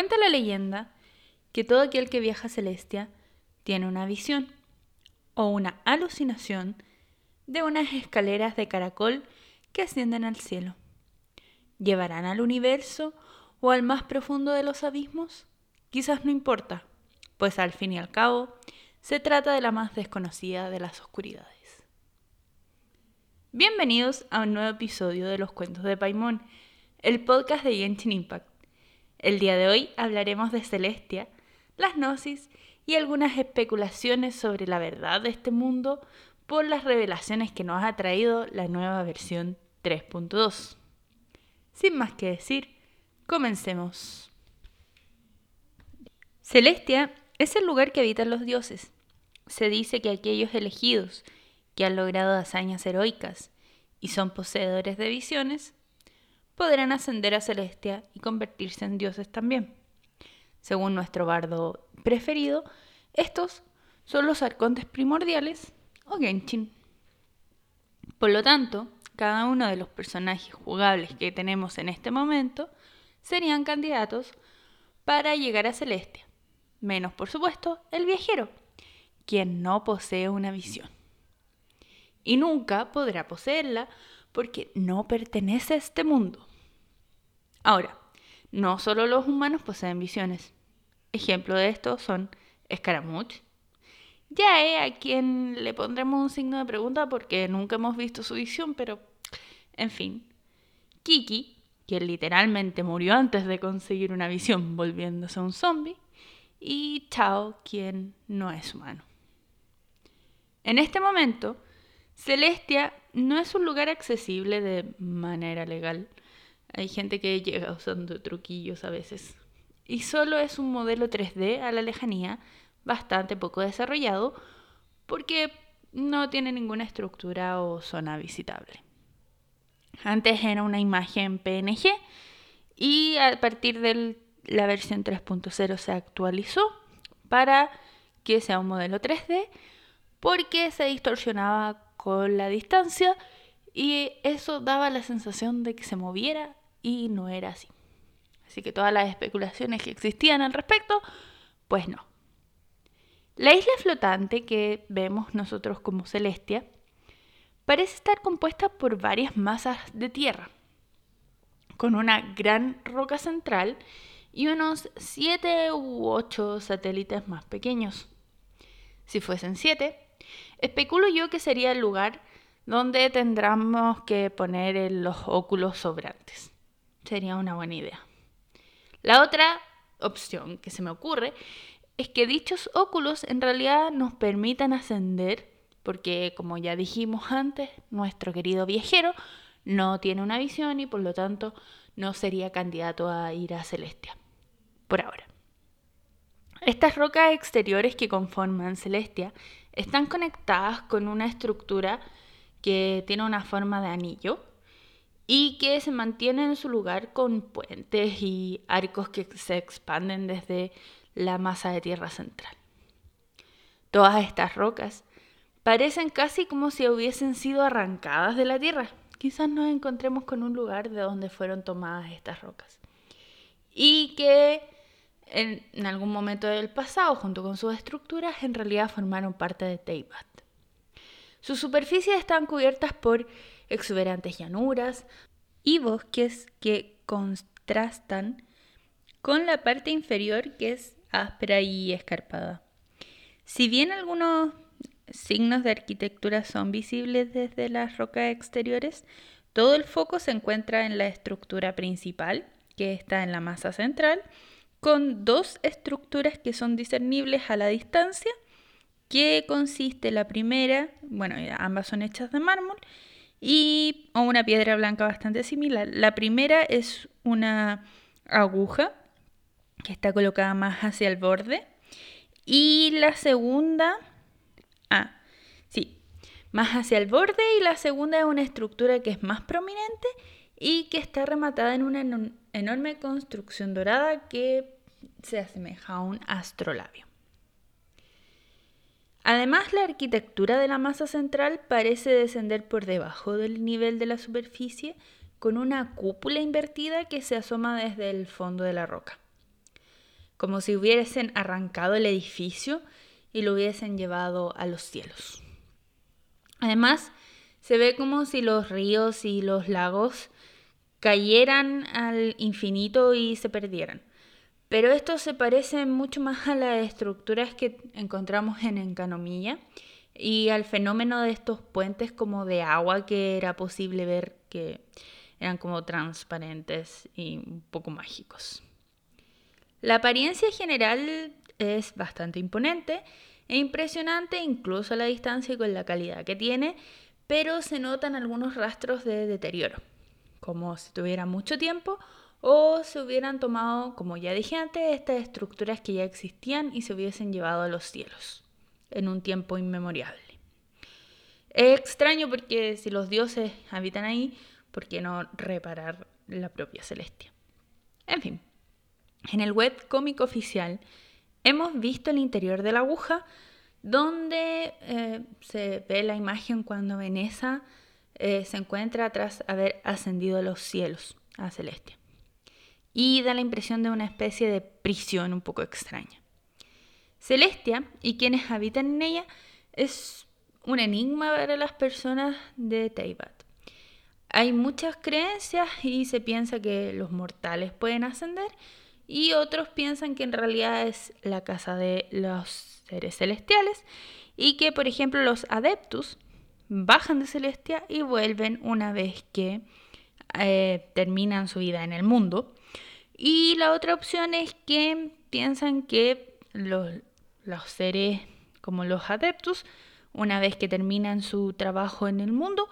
Cuenta 0.00 0.16
la 0.16 0.30
leyenda 0.30 0.90
que 1.52 1.62
todo 1.62 1.82
aquel 1.82 2.08
que 2.08 2.20
viaja 2.20 2.46
a 2.46 2.50
Celestia 2.50 3.10
tiene 3.64 3.86
una 3.86 4.06
visión 4.06 4.50
o 5.34 5.50
una 5.50 5.78
alucinación 5.84 6.82
de 7.46 7.62
unas 7.62 7.92
escaleras 7.92 8.56
de 8.56 8.66
caracol 8.66 9.24
que 9.74 9.82
ascienden 9.82 10.24
al 10.24 10.36
cielo. 10.36 10.74
¿Llevarán 11.78 12.24
al 12.24 12.40
universo 12.40 13.12
o 13.60 13.72
al 13.72 13.82
más 13.82 14.02
profundo 14.04 14.52
de 14.52 14.62
los 14.62 14.84
abismos? 14.84 15.44
Quizás 15.90 16.24
no 16.24 16.30
importa, 16.30 16.82
pues 17.36 17.58
al 17.58 17.72
fin 17.72 17.92
y 17.92 17.98
al 17.98 18.10
cabo 18.10 18.56
se 19.02 19.20
trata 19.20 19.52
de 19.52 19.60
la 19.60 19.70
más 19.70 19.94
desconocida 19.94 20.70
de 20.70 20.80
las 20.80 20.98
oscuridades. 21.02 21.84
Bienvenidos 23.52 24.24
a 24.30 24.40
un 24.44 24.54
nuevo 24.54 24.70
episodio 24.70 25.28
de 25.28 25.36
los 25.36 25.52
cuentos 25.52 25.84
de 25.84 25.98
Paimon, 25.98 26.40
el 27.02 27.22
podcast 27.22 27.64
de 27.64 27.76
Genshin 27.76 28.12
Impact. 28.12 28.49
El 29.20 29.38
día 29.38 29.54
de 29.58 29.68
hoy 29.68 29.90
hablaremos 29.98 30.50
de 30.50 30.64
Celestia, 30.64 31.28
las 31.76 31.94
gnosis 31.94 32.48
y 32.86 32.94
algunas 32.94 33.36
especulaciones 33.36 34.34
sobre 34.34 34.66
la 34.66 34.78
verdad 34.78 35.20
de 35.20 35.28
este 35.28 35.50
mundo 35.50 36.00
por 36.46 36.64
las 36.64 36.84
revelaciones 36.84 37.52
que 37.52 37.62
nos 37.62 37.84
ha 37.84 37.96
traído 37.96 38.46
la 38.46 38.66
nueva 38.66 39.02
versión 39.02 39.58
3.2. 39.84 40.76
Sin 41.74 41.98
más 41.98 42.14
que 42.14 42.30
decir, 42.30 42.74
comencemos. 43.26 44.30
Celestia 46.40 47.14
es 47.36 47.56
el 47.56 47.66
lugar 47.66 47.92
que 47.92 48.00
habitan 48.00 48.30
los 48.30 48.46
dioses. 48.46 48.90
Se 49.46 49.68
dice 49.68 50.00
que 50.00 50.08
aquellos 50.08 50.54
elegidos 50.54 51.24
que 51.74 51.84
han 51.84 51.94
logrado 51.94 52.38
hazañas 52.38 52.86
heroicas 52.86 53.50
y 54.00 54.08
son 54.08 54.30
poseedores 54.30 54.96
de 54.96 55.10
visiones, 55.10 55.74
podrán 56.60 56.92
ascender 56.92 57.34
a 57.34 57.40
Celestia 57.40 58.04
y 58.12 58.20
convertirse 58.20 58.84
en 58.84 58.98
dioses 58.98 59.32
también. 59.32 59.72
Según 60.60 60.94
nuestro 60.94 61.24
bardo 61.24 61.88
preferido, 62.04 62.64
estos 63.14 63.62
son 64.04 64.26
los 64.26 64.42
arcontes 64.42 64.84
primordiales 64.84 65.72
o 66.04 66.18
Genshin. 66.18 66.70
Por 68.18 68.28
lo 68.28 68.42
tanto, 68.42 68.88
cada 69.16 69.46
uno 69.46 69.68
de 69.68 69.76
los 69.76 69.88
personajes 69.88 70.52
jugables 70.52 71.14
que 71.14 71.32
tenemos 71.32 71.78
en 71.78 71.88
este 71.88 72.10
momento 72.10 72.68
serían 73.22 73.64
candidatos 73.64 74.32
para 75.06 75.36
llegar 75.36 75.66
a 75.66 75.72
Celestia, 75.72 76.26
menos 76.82 77.14
por 77.14 77.30
supuesto 77.30 77.80
el 77.90 78.04
viajero, 78.04 78.50
quien 79.24 79.62
no 79.62 79.82
posee 79.82 80.28
una 80.28 80.50
visión. 80.50 80.90
Y 82.22 82.36
nunca 82.36 82.92
podrá 82.92 83.28
poseerla 83.28 83.88
porque 84.32 84.70
no 84.74 85.08
pertenece 85.08 85.72
a 85.72 85.78
este 85.78 86.04
mundo. 86.04 86.49
Ahora, 87.62 87.98
no 88.52 88.78
solo 88.78 89.06
los 89.06 89.26
humanos 89.26 89.62
poseen 89.62 89.98
visiones. 89.98 90.52
Ejemplo 91.12 91.54
de 91.56 91.68
esto 91.68 91.98
son 91.98 92.30
Escaramuch, 92.68 93.42
ya 94.30 94.84
a 94.84 94.98
quien 94.98 95.64
le 95.64 95.74
pondremos 95.74 96.20
un 96.20 96.30
signo 96.30 96.58
de 96.58 96.64
pregunta 96.64 97.08
porque 97.08 97.48
nunca 97.48 97.76
hemos 97.76 97.96
visto 97.96 98.22
su 98.22 98.34
visión, 98.34 98.74
pero 98.74 99.00
en 99.76 99.90
fin. 99.90 100.24
Kiki, 101.02 101.56
quien 101.86 102.06
literalmente 102.06 102.84
murió 102.84 103.14
antes 103.14 103.46
de 103.46 103.58
conseguir 103.58 104.12
una 104.12 104.28
visión 104.28 104.76
volviéndose 104.76 105.40
un 105.40 105.52
zombie, 105.52 105.96
y 106.60 107.08
Chao, 107.10 107.60
quien 107.64 108.14
no 108.28 108.50
es 108.52 108.74
humano. 108.74 109.02
En 110.62 110.78
este 110.78 111.00
momento, 111.00 111.56
Celestia 112.14 112.92
no 113.14 113.38
es 113.38 113.54
un 113.54 113.64
lugar 113.64 113.88
accesible 113.88 114.60
de 114.60 114.94
manera 114.98 115.64
legal. 115.64 116.08
Hay 116.72 116.88
gente 116.88 117.20
que 117.20 117.42
llega 117.42 117.72
usando 117.72 118.20
truquillos 118.20 118.84
a 118.84 118.90
veces. 118.90 119.36
Y 119.86 120.02
solo 120.02 120.38
es 120.38 120.58
un 120.58 120.70
modelo 120.72 121.08
3D 121.08 121.60
a 121.60 121.72
la 121.72 121.82
lejanía 121.82 122.38
bastante 122.84 123.36
poco 123.36 123.60
desarrollado 123.60 124.34
porque 125.06 125.52
no 125.92 126.30
tiene 126.30 126.52
ninguna 126.52 126.84
estructura 126.84 127.60
o 127.60 127.80
zona 127.80 128.16
visitable. 128.16 128.84
Antes 130.04 130.44
era 130.44 130.62
una 130.62 130.80
imagen 130.80 131.38
PNG 131.38 131.88
y 132.76 133.16
a 133.16 133.38
partir 133.40 133.80
de 133.80 134.22
la 134.44 134.66
versión 134.66 135.04
3.0 135.04 135.76
se 135.76 135.92
actualizó 135.92 136.62
para 137.28 137.70
que 138.22 138.40
sea 138.40 138.58
un 138.58 138.68
modelo 138.68 139.00
3D 139.00 139.48
porque 140.20 140.70
se 140.70 140.84
distorsionaba 140.84 141.92
con 141.96 142.36
la 142.36 142.48
distancia 142.48 143.16
y 143.74 144.12
eso 144.22 144.60
daba 144.60 144.90
la 144.90 145.02
sensación 145.02 145.62
de 145.62 145.74
que 145.74 145.84
se 145.84 145.96
moviera 145.96 146.56
y 146.82 147.08
no 147.08 147.28
era 147.28 147.50
así. 147.50 147.68
Así 148.46 148.62
que 148.62 148.72
todas 148.72 148.92
las 148.92 149.08
especulaciones 149.08 149.82
que 149.82 149.90
existían 149.90 150.42
al 150.42 150.52
respecto, 150.52 151.00
pues 151.68 151.88
no. 151.88 152.04
La 153.36 153.54
isla 153.54 153.72
flotante 153.78 154.44
que 154.44 154.84
vemos 154.88 155.34
nosotros 155.34 155.80
como 155.80 156.04
Celestia 156.04 156.64
parece 157.64 157.94
estar 157.94 158.20
compuesta 158.22 158.68
por 158.68 159.00
varias 159.00 159.36
masas 159.36 159.78
de 159.92 160.08
tierra, 160.08 160.50
con 161.76 161.94
una 161.94 162.34
gran 162.34 162.80
roca 162.84 163.16
central 163.16 163.78
y 164.32 164.48
unos 164.48 164.90
7 164.96 165.72
u 165.72 166.08
8 166.08 166.60
satélites 166.60 167.28
más 167.28 167.44
pequeños. 167.44 168.08
Si 169.06 169.20
fuesen 169.20 169.56
7, 169.56 169.98
especulo 170.58 171.08
yo 171.08 171.30
que 171.30 171.38
sería 171.38 171.72
el 171.72 171.78
lugar 171.78 172.20
donde 172.66 173.08
tendríamos 173.10 174.02
que 174.02 174.30
poner 174.30 174.92
los 174.92 175.22
óculos 175.26 175.78
sobrantes. 175.78 176.52
Sería 177.04 177.36
una 177.36 177.54
buena 177.54 177.74
idea. 177.74 178.00
La 179.02 179.22
otra 179.22 179.60
opción 180.00 180.58
que 180.58 180.70
se 180.70 180.82
me 180.82 180.90
ocurre 180.90 181.32
es 181.96 182.08
que 182.08 182.26
dichos 182.26 182.70
óculos 182.74 183.24
en 183.24 183.40
realidad 183.40 183.90
nos 183.90 184.14
permitan 184.14 184.72
ascender, 184.72 185.50
porque 185.82 186.34
como 186.36 186.56
ya 186.58 186.76
dijimos 186.76 187.30
antes, 187.30 187.70
nuestro 187.90 188.32
querido 188.32 188.66
viajero 188.66 189.12
no 189.64 190.00
tiene 190.00 190.22
una 190.22 190.38
visión 190.38 190.80
y 190.80 190.86
por 190.86 191.00
lo 191.00 191.14
tanto 191.14 191.54
no 191.96 192.14
sería 192.14 192.50
candidato 192.50 193.08
a 193.08 193.32
ir 193.32 193.54
a 193.54 193.64
Celestia, 193.64 194.16
por 194.88 195.02
ahora. 195.02 195.26
Estas 196.62 196.96
rocas 196.96 197.32
exteriores 197.32 197.96
que 197.96 198.08
conforman 198.08 198.76
Celestia 198.76 199.32
están 199.72 200.06
conectadas 200.06 200.82
con 200.82 201.08
una 201.08 201.26
estructura 201.26 202.00
que 202.60 203.04
tiene 203.06 203.24
una 203.24 203.42
forma 203.42 203.80
de 203.80 203.88
anillo 203.88 204.44
y 205.32 205.58
que 205.58 205.80
se 205.80 205.92
mantiene 205.92 206.42
en 206.42 206.56
su 206.56 206.68
lugar 206.68 207.12
con 207.12 207.40
puentes 207.40 208.20
y 208.20 208.64
arcos 208.66 209.10
que 209.10 209.28
se 209.36 209.58
expanden 209.58 210.26
desde 210.26 210.72
la 211.14 211.38
masa 211.38 211.70
de 211.70 211.80
tierra 211.80 212.10
central. 212.10 212.52
Todas 213.92 214.24
estas 214.24 214.56
rocas 214.56 215.04
parecen 215.62 216.10
casi 216.10 216.46
como 216.46 216.72
si 216.72 216.88
hubiesen 216.88 217.36
sido 217.36 217.62
arrancadas 217.62 218.34
de 218.34 218.44
la 218.44 218.58
tierra. 218.58 218.90
Quizás 219.18 219.48
nos 219.48 219.68
encontremos 219.68 220.24
con 220.24 220.42
un 220.42 220.52
lugar 220.52 220.90
de 220.90 221.00
donde 221.00 221.30
fueron 221.30 221.62
tomadas 221.62 222.10
estas 222.10 222.40
rocas. 222.40 222.80
Y 223.72 224.16
que 224.16 224.68
en, 225.26 225.86
algún 225.86 226.10
momento 226.10 226.48
del 226.48 226.70
pasado, 226.70 227.14
junto 227.14 227.44
con 227.44 227.56
sus 227.56 227.72
estructuras, 227.72 228.42
en 228.42 228.52
realidad 228.52 228.90
formaron 228.90 229.34
parte 229.34 229.64
de 229.64 229.78
Teibat. 229.78 230.26
Sus 231.40 231.60
superficies 231.60 232.18
están 232.18 232.46
cubiertas 232.46 232.92
por 232.94 233.28
exuberantes 233.70 234.38
llanuras 234.38 235.06
y 235.62 235.78
bosques 235.78 236.46
que 236.60 237.00
contrastan 237.06 238.42
con 239.22 239.46
la 239.46 239.62
parte 239.62 239.90
inferior 239.90 240.56
que 240.56 240.72
es 240.72 240.96
áspera 241.10 241.60
y 241.60 241.92
escarpada. 241.92 242.62
Si 243.44 243.68
bien 243.68 243.92
algunos 243.92 244.52
signos 245.10 245.64
de 245.64 245.70
arquitectura 245.70 246.44
son 246.44 246.70
visibles 246.70 247.32
desde 247.32 247.68
las 247.68 247.96
rocas 247.98 248.30
exteriores, 248.30 249.04
todo 249.52 249.74
el 249.74 249.84
foco 249.84 250.18
se 250.20 250.30
encuentra 250.30 250.86
en 250.86 250.98
la 250.98 251.08
estructura 251.08 251.74
principal, 251.74 252.46
que 252.76 252.92
está 252.92 253.22
en 253.22 253.32
la 253.32 253.40
masa 253.40 253.72
central, 253.72 254.22
con 254.78 255.24
dos 255.24 255.58
estructuras 255.62 256.38
que 256.38 256.52
son 256.52 256.76
discernibles 256.76 257.50
a 257.50 257.56
la 257.56 257.66
distancia, 257.66 258.30
que 259.08 259.44
consiste 259.48 260.12
la 260.12 260.28
primera, 260.28 260.88
bueno, 261.02 261.34
ambas 261.58 261.88
son 261.88 262.02
hechas 262.02 262.30
de 262.30 262.38
mármol, 262.38 262.76
y 263.40 264.10
o 264.14 264.20
una 264.20 264.44
piedra 264.44 264.76
blanca 264.76 265.06
bastante 265.06 265.42
similar. 265.42 265.88
La 265.90 266.14
primera 266.14 266.62
es 266.62 267.08
una 267.24 267.84
aguja 268.26 268.92
que 269.82 269.92
está 269.92 270.12
colocada 270.12 270.54
más 270.54 270.80
hacia 270.80 271.08
el 271.08 271.16
borde. 271.16 271.66
Y 272.44 272.90
la 272.92 273.14
segunda, 273.14 273.96
ah, 274.90 275.16
sí, 275.68 275.98
más 276.52 276.70
hacia 276.70 276.98
el 276.98 277.06
borde 277.06 277.42
y 277.58 277.62
la 277.62 277.76
segunda 277.76 278.18
es 278.18 278.24
una 278.24 278.42
estructura 278.42 279.00
que 279.00 279.10
es 279.10 279.22
más 279.22 279.40
prominente 279.42 280.08
y 280.58 280.84
que 280.84 280.98
está 280.98 281.24
rematada 281.24 281.74
en 281.74 281.82
una 281.82 282.04
enorme 282.52 282.98
construcción 282.98 283.72
dorada 283.72 284.28
que 284.28 284.64
se 285.22 285.38
asemeja 285.38 285.94
a 285.94 286.00
un 286.00 286.20
astrolabio. 286.26 287.09
Además, 289.32 289.72
la 289.72 289.84
arquitectura 289.84 290.58
de 290.58 290.66
la 290.66 290.78
masa 290.78 291.06
central 291.06 291.60
parece 291.68 292.10
descender 292.10 292.66
por 292.66 292.84
debajo 292.84 293.36
del 293.36 293.64
nivel 293.64 294.00
de 294.00 294.06
la 294.06 294.18
superficie 294.18 294.96
con 295.38 295.56
una 295.56 295.94
cúpula 295.94 296.40
invertida 296.40 297.04
que 297.04 297.22
se 297.22 297.36
asoma 297.36 297.80
desde 297.80 298.10
el 298.10 298.26
fondo 298.26 298.64
de 298.64 298.72
la 298.72 298.86
roca. 298.86 299.20
como 300.36 300.60
si 300.60 300.74
hubiesen 300.74 301.30
arrancado 301.36 301.94
el 301.94 302.06
edificio 302.06 302.82
y 303.32 303.42
lo 303.42 303.52
hubiesen 303.54 303.96
llevado 303.96 304.52
a 304.56 304.66
los 304.66 304.82
cielos. 304.82 305.44
Además, 306.58 307.12
se 307.60 307.78
ve 307.78 307.94
como 307.94 308.24
si 308.24 308.42
los 308.42 308.68
ríos 308.68 309.24
y 309.24 309.42
los 309.42 309.68
lagos 309.68 310.28
cayeran 310.98 311.86
al 311.94 312.34
infinito 312.36 313.14
y 313.14 313.36
se 313.36 313.48
perdieran. 313.48 314.02
Pero 314.70 314.92
esto 314.92 315.18
se 315.18 315.34
parece 315.34 315.84
mucho 315.84 316.20
más 316.20 316.46
a 316.46 316.54
las 316.54 316.86
estructuras 316.86 317.56
que 317.56 317.76
encontramos 317.92 318.62
en 318.62 318.78
Encanomilla 318.78 319.58
y 320.14 320.50
al 320.50 320.64
fenómeno 320.64 321.22
de 321.22 321.30
estos 321.30 321.60
puentes 321.60 322.12
como 322.12 322.44
de 322.44 322.62
agua 322.62 323.04
que 323.04 323.36
era 323.36 323.56
posible 323.56 324.06
ver 324.06 324.36
que 324.48 324.80
eran 325.40 325.58
como 325.58 325.82
transparentes 325.82 327.08
y 327.16 327.38
un 327.38 327.64
poco 327.68 327.90
mágicos. 327.90 328.62
La 329.80 329.96
apariencia 329.96 330.52
general 330.52 331.34
es 331.58 331.96
bastante 331.96 332.38
imponente 332.38 333.02
e 333.48 333.56
impresionante 333.56 334.38
incluso 334.38 334.94
a 334.94 334.98
la 334.98 335.06
distancia 335.06 335.56
y 335.56 335.58
con 335.58 335.74
la 335.74 335.84
calidad 335.84 336.24
que 336.24 336.36
tiene, 336.36 336.76
pero 337.26 337.60
se 337.60 337.80
notan 337.80 338.14
algunos 338.14 338.54
rastros 338.54 339.02
de 339.02 339.26
deterioro, 339.26 339.82
como 340.38 340.76
si 340.76 340.92
tuviera 340.92 341.26
mucho 341.26 341.58
tiempo 341.58 341.98
o 342.40 342.82
se 342.84 343.00
hubieran 343.00 343.38
tomado, 343.38 343.94
como 343.94 344.16
ya 344.16 344.32
dije 344.32 344.56
antes, 344.56 344.94
estas 344.94 345.22
estructuras 345.22 345.80
que 345.80 345.94
ya 345.94 346.04
existían 346.04 346.74
y 346.74 346.82
se 346.82 346.94
hubiesen 346.94 347.32
llevado 347.32 347.62
a 347.62 347.68
los 347.68 347.84
cielos 347.84 348.44
en 348.90 349.08
un 349.08 349.20
tiempo 349.20 349.58
inmemorial. 349.58 350.14
Es 351.50 351.78
extraño 351.78 352.28
porque 352.28 352.76
si 352.76 352.90
los 352.90 353.10
dioses 353.10 353.52
habitan 353.70 354.04
ahí, 354.04 354.38
¿por 354.70 354.86
qué 354.86 355.00
no 355.00 355.28
reparar 355.32 356.06
la 356.28 356.48
propia 356.48 356.82
Celestia? 356.82 357.32
En 358.06 358.22
fin, 358.22 358.40
en 359.32 359.40
el 359.40 359.52
web 359.52 359.86
cómic 359.88 360.20
oficial 360.20 360.80
hemos 361.44 361.78
visto 361.78 362.10
el 362.10 362.18
interior 362.18 362.62
de 362.62 362.72
la 362.72 362.80
aguja 362.80 363.26
donde 363.82 364.74
eh, 364.82 365.24
se 365.40 365.84
ve 365.88 366.02
la 366.02 366.14
imagen 366.14 366.62
cuando 366.62 366.98
Veneza 366.98 367.62
eh, 368.14 368.44
se 368.44 368.58
encuentra 368.58 369.10
tras 369.10 369.42
haber 369.48 369.80
ascendido 369.84 370.38
a 370.38 370.42
los 370.42 370.60
cielos, 370.60 371.16
a 371.36 371.50
Celestia. 371.50 371.99
Y 372.92 373.22
da 373.22 373.34
la 373.34 373.40
impresión 373.40 373.82
de 373.82 373.90
una 373.90 374.04
especie 374.04 374.50
de 374.50 374.60
prisión 374.60 375.32
un 375.32 375.40
poco 375.40 375.62
extraña. 375.62 376.20
Celestia 377.18 377.84
y 378.02 378.16
quienes 378.16 378.50
habitan 378.50 378.86
en 378.86 379.02
ella 379.02 379.26
es 379.72 380.26
un 380.64 380.80
enigma 380.80 381.30
para 381.30 381.56
las 381.56 381.72
personas 381.72 382.36
de 382.56 382.90
Teibat. 382.90 383.44
Hay 384.28 384.52
muchas 384.52 384.96
creencias 384.96 385.68
y 385.82 386.04
se 386.04 386.20
piensa 386.20 386.60
que 386.60 386.92
los 386.92 387.10
mortales 387.10 387.72
pueden 387.72 388.04
ascender 388.04 388.48
y 389.06 389.32
otros 389.32 389.68
piensan 389.68 390.14
que 390.14 390.22
en 390.22 390.32
realidad 390.32 390.86
es 390.86 391.12
la 391.22 391.42
casa 391.42 391.74
de 391.74 392.06
los 392.12 392.48
seres 392.88 393.16
celestiales 393.16 393.84
y 394.36 394.56
que 394.56 394.70
por 394.70 394.86
ejemplo 394.86 395.22
los 395.22 395.46
adeptus 395.48 396.16
bajan 396.68 397.18
de 397.18 397.26
Celestia 397.26 397.84
y 397.88 398.02
vuelven 398.02 398.60
una 398.62 398.92
vez 398.92 399.24
que 399.32 399.62
eh, 400.38 400.90
terminan 400.94 401.48
su 401.48 401.58
vida 401.58 401.82
en 401.82 401.92
el 401.92 402.04
mundo. 402.04 402.54
Y 403.22 403.54
la 403.56 403.72
otra 403.72 403.92
opción 403.92 404.32
es 404.32 404.54
que 404.64 405.10
piensan 405.28 405.82
que 405.82 406.38
los, 406.54 406.90
los 407.44 407.64
seres 407.64 408.22
como 408.62 408.86
los 408.86 409.10
adeptus 409.10 409.66
una 410.14 410.40
vez 410.40 410.56
que 410.56 410.68
terminan 410.68 411.20
su 411.20 411.52
trabajo 411.52 412.08
en 412.08 412.20
el 412.20 412.32
mundo 412.32 412.66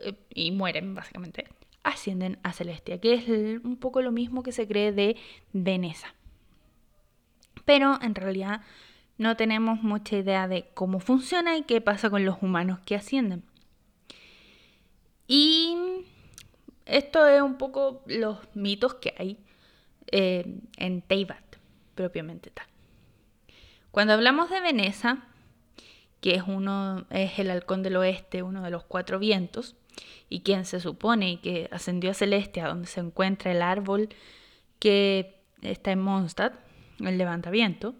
eh, 0.00 0.14
y 0.34 0.50
mueren 0.50 0.96
básicamente, 0.96 1.46
ascienden 1.84 2.40
a 2.42 2.52
Celestia, 2.52 3.00
que 3.00 3.14
es 3.14 3.28
un 3.62 3.76
poco 3.76 4.02
lo 4.02 4.10
mismo 4.10 4.42
que 4.42 4.50
se 4.50 4.66
cree 4.66 4.90
de 4.90 5.16
Veneza. 5.52 6.12
Pero 7.64 8.00
en 8.02 8.16
realidad 8.16 8.62
no 9.16 9.36
tenemos 9.36 9.80
mucha 9.80 10.16
idea 10.16 10.48
de 10.48 10.70
cómo 10.74 10.98
funciona 10.98 11.56
y 11.56 11.62
qué 11.62 11.80
pasa 11.80 12.10
con 12.10 12.24
los 12.24 12.42
humanos 12.42 12.80
que 12.84 12.96
ascienden. 12.96 13.44
Y 15.28 15.76
esto 16.84 17.28
es 17.28 17.40
un 17.40 17.58
poco 17.58 18.02
los 18.06 18.38
mitos 18.56 18.94
que 18.94 19.14
hay 19.16 19.38
eh, 20.12 20.44
en 20.76 21.02
Teibat, 21.02 21.56
propiamente 21.94 22.50
tal. 22.50 22.66
Cuando 23.90 24.12
hablamos 24.14 24.50
de 24.50 24.60
Veneza, 24.60 25.24
que 26.20 26.34
es, 26.34 26.42
uno, 26.46 27.06
es 27.10 27.38
el 27.38 27.50
halcón 27.50 27.82
del 27.82 27.96
oeste, 27.96 28.42
uno 28.42 28.62
de 28.62 28.70
los 28.70 28.84
cuatro 28.84 29.18
vientos, 29.18 29.76
y 30.28 30.40
quien 30.40 30.64
se 30.64 30.80
supone 30.80 31.40
que 31.40 31.68
ascendió 31.72 32.10
a 32.10 32.14
Celestia, 32.14 32.68
donde 32.68 32.86
se 32.86 33.00
encuentra 33.00 33.50
el 33.50 33.62
árbol 33.62 34.08
que 34.78 35.40
está 35.62 35.92
en 35.92 36.00
Mondstadt, 36.00 36.54
el 37.00 37.18
levantaviento, 37.18 37.94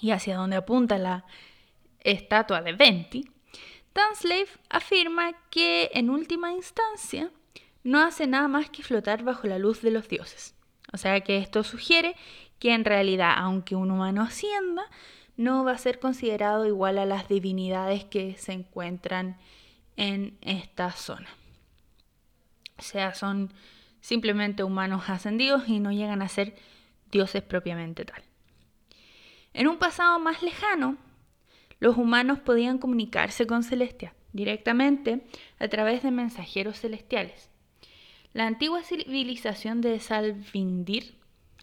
y 0.00 0.10
hacia 0.10 0.36
donde 0.36 0.56
apunta 0.56 0.98
la 0.98 1.24
estatua 2.00 2.60
de 2.62 2.72
Venti, 2.72 3.24
Tanslave 3.92 4.48
afirma 4.68 5.32
que 5.50 5.90
en 5.94 6.10
última 6.10 6.52
instancia 6.52 7.30
no 7.84 8.00
hace 8.00 8.26
nada 8.26 8.48
más 8.48 8.68
que 8.68 8.82
flotar 8.82 9.22
bajo 9.22 9.46
la 9.46 9.58
luz 9.58 9.82
de 9.82 9.92
los 9.92 10.08
dioses. 10.08 10.53
O 10.94 10.96
sea 10.96 11.20
que 11.22 11.38
esto 11.38 11.64
sugiere 11.64 12.14
que 12.60 12.72
en 12.72 12.84
realidad, 12.84 13.34
aunque 13.36 13.74
un 13.74 13.90
humano 13.90 14.22
ascienda, 14.22 14.84
no 15.36 15.64
va 15.64 15.72
a 15.72 15.78
ser 15.78 15.98
considerado 15.98 16.66
igual 16.66 16.98
a 16.98 17.04
las 17.04 17.28
divinidades 17.28 18.04
que 18.04 18.36
se 18.38 18.52
encuentran 18.52 19.36
en 19.96 20.38
esta 20.40 20.92
zona. 20.92 21.28
O 22.78 22.82
sea, 22.82 23.12
son 23.12 23.52
simplemente 24.02 24.62
humanos 24.62 25.10
ascendidos 25.10 25.68
y 25.68 25.80
no 25.80 25.90
llegan 25.90 26.22
a 26.22 26.28
ser 26.28 26.54
dioses 27.10 27.42
propiamente 27.42 28.04
tal. 28.04 28.22
En 29.52 29.66
un 29.66 29.78
pasado 29.78 30.20
más 30.20 30.44
lejano, 30.44 30.96
los 31.80 31.96
humanos 31.96 32.38
podían 32.38 32.78
comunicarse 32.78 33.48
con 33.48 33.64
Celestia 33.64 34.14
directamente 34.32 35.26
a 35.58 35.66
través 35.66 36.04
de 36.04 36.12
mensajeros 36.12 36.78
celestiales. 36.78 37.50
La 38.34 38.48
antigua 38.48 38.82
civilización 38.82 39.80
de 39.80 40.00
Salvindir, 40.00 41.14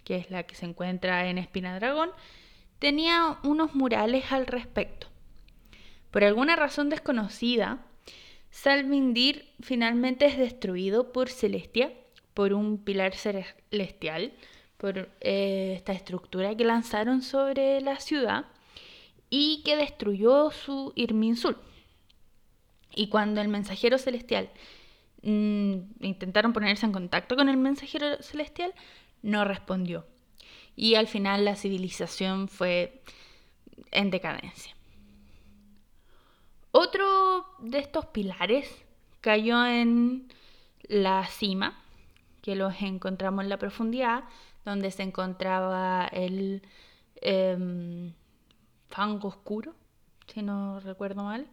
que 0.06 0.16
es 0.16 0.32
la 0.32 0.44
que 0.44 0.56
se 0.56 0.66
encuentra 0.66 1.28
en 1.28 1.38
Espina 1.38 1.76
Dragón, 1.76 2.12
tenía 2.80 3.40
unos 3.44 3.76
murales 3.76 4.32
al 4.32 4.48
respecto. 4.48 5.08
Por 6.12 6.24
alguna 6.24 6.56
razón 6.56 6.90
desconocida, 6.90 7.86
Salvindir 8.52 9.50
finalmente 9.60 10.26
es 10.26 10.38
destruido 10.38 11.12
por 11.12 11.28
Celestia, 11.28 11.92
por 12.34 12.54
un 12.54 12.78
pilar 12.78 13.16
celestial, 13.16 14.32
por 14.78 15.10
eh, 15.20 15.74
esta 15.76 15.92
estructura 15.92 16.56
que 16.56 16.64
lanzaron 16.64 17.22
sobre 17.22 17.82
la 17.82 18.00
ciudad 18.00 18.46
y 19.30 19.62
que 19.66 19.76
destruyó 19.76 20.52
su 20.52 20.94
Irminsul. 20.96 21.58
Y 22.96 23.10
cuando 23.10 23.42
el 23.42 23.50
mensajero 23.50 23.98
celestial 23.98 24.50
intentaron 25.24 26.54
ponerse 26.54 26.86
en 26.86 26.92
contacto 26.92 27.36
con 27.36 27.50
el 27.50 27.58
mensajero 27.58 28.22
celestial, 28.22 28.74
no 29.22 29.46
respondió 29.46 30.06
y 30.76 30.96
al 30.96 31.08
final 31.08 31.46
la 31.46 31.56
civilización 31.56 32.48
fue 32.48 33.02
en 33.92 34.10
decadencia. 34.10 34.76
Otro 36.72 37.46
de 37.60 37.80
estos 37.80 38.06
pilares 38.08 38.68
cayó 39.20 39.66
en 39.66 40.32
la 40.84 41.26
cima, 41.28 41.78
que 42.42 42.56
los 42.56 42.82
encontramos 42.82 43.44
en 43.44 43.50
la 43.50 43.58
profundidad, 43.58 44.24
donde 44.66 44.92
se 44.92 45.04
encontraba 45.04 46.08
el 46.12 46.64
em, 47.18 48.14
fango 48.90 49.28
oscuro, 49.28 49.76
si 50.28 50.42
no 50.42 50.80
recuerdo 50.80 51.24
mal. 51.24 51.48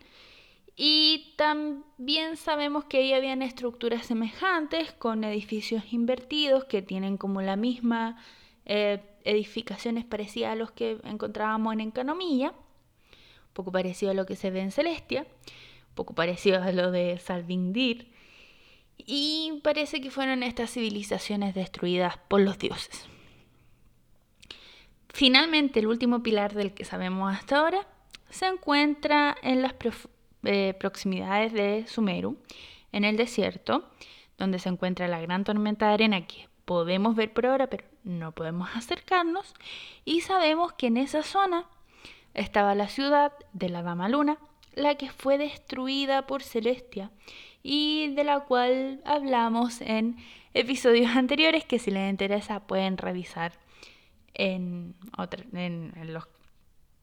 Y 0.80 1.34
también 1.36 2.36
sabemos 2.36 2.84
que 2.84 2.98
ahí 2.98 3.12
habían 3.12 3.42
estructuras 3.42 4.06
semejantes 4.06 4.92
con 4.92 5.24
edificios 5.24 5.82
invertidos 5.92 6.66
que 6.66 6.82
tienen 6.82 7.16
como 7.16 7.42
la 7.42 7.56
misma 7.56 8.16
eh, 8.64 9.00
edificaciones 9.24 10.04
parecidas 10.04 10.52
a 10.52 10.54
los 10.54 10.70
que 10.70 11.00
encontrábamos 11.02 11.72
en 11.72 11.80
Encanomilla, 11.80 12.50
un 12.50 13.54
poco 13.54 13.72
parecido 13.72 14.12
a 14.12 14.14
lo 14.14 14.24
que 14.24 14.36
se 14.36 14.52
ve 14.52 14.60
en 14.60 14.70
Celestia, 14.70 15.22
un 15.22 15.94
poco 15.96 16.14
parecido 16.14 16.62
a 16.62 16.70
lo 16.70 16.92
de 16.92 17.18
Salvindir, 17.18 18.12
y 18.98 19.60
parece 19.64 20.00
que 20.00 20.12
fueron 20.12 20.44
estas 20.44 20.70
civilizaciones 20.70 21.56
destruidas 21.56 22.18
por 22.28 22.40
los 22.40 22.56
dioses. 22.56 23.04
Finalmente, 25.08 25.80
el 25.80 25.88
último 25.88 26.22
pilar 26.22 26.54
del 26.54 26.72
que 26.72 26.84
sabemos 26.84 27.34
hasta 27.34 27.58
ahora 27.58 27.88
se 28.30 28.46
encuentra 28.46 29.36
en 29.42 29.62
las 29.62 29.72
eh, 30.44 30.74
proximidades 30.78 31.52
de 31.52 31.86
Sumeru, 31.86 32.38
en 32.92 33.04
el 33.04 33.16
desierto, 33.16 33.88
donde 34.36 34.58
se 34.58 34.68
encuentra 34.68 35.08
la 35.08 35.20
gran 35.20 35.44
tormenta 35.44 35.88
de 35.88 35.94
arena 35.94 36.26
que 36.26 36.48
podemos 36.64 37.16
ver 37.16 37.32
por 37.32 37.46
ahora, 37.46 37.68
pero 37.68 37.84
no 38.04 38.32
podemos 38.32 38.68
acercarnos. 38.74 39.54
Y 40.04 40.20
sabemos 40.20 40.72
que 40.72 40.88
en 40.88 40.96
esa 40.96 41.22
zona 41.22 41.66
estaba 42.34 42.74
la 42.74 42.88
ciudad 42.88 43.32
de 43.52 43.68
la 43.68 43.82
Dama 43.82 44.08
Luna, 44.08 44.38
la 44.74 44.94
que 44.94 45.10
fue 45.10 45.38
destruida 45.38 46.26
por 46.26 46.42
Celestia 46.42 47.10
y 47.62 48.14
de 48.14 48.24
la 48.24 48.40
cual 48.40 49.00
hablamos 49.04 49.80
en 49.80 50.16
episodios 50.54 51.10
anteriores 51.16 51.64
que 51.64 51.78
si 51.78 51.90
les 51.90 52.08
interesa 52.08 52.66
pueden 52.66 52.96
revisar 52.96 53.52
en, 54.34 54.94
en, 55.52 56.12
los, 56.12 56.24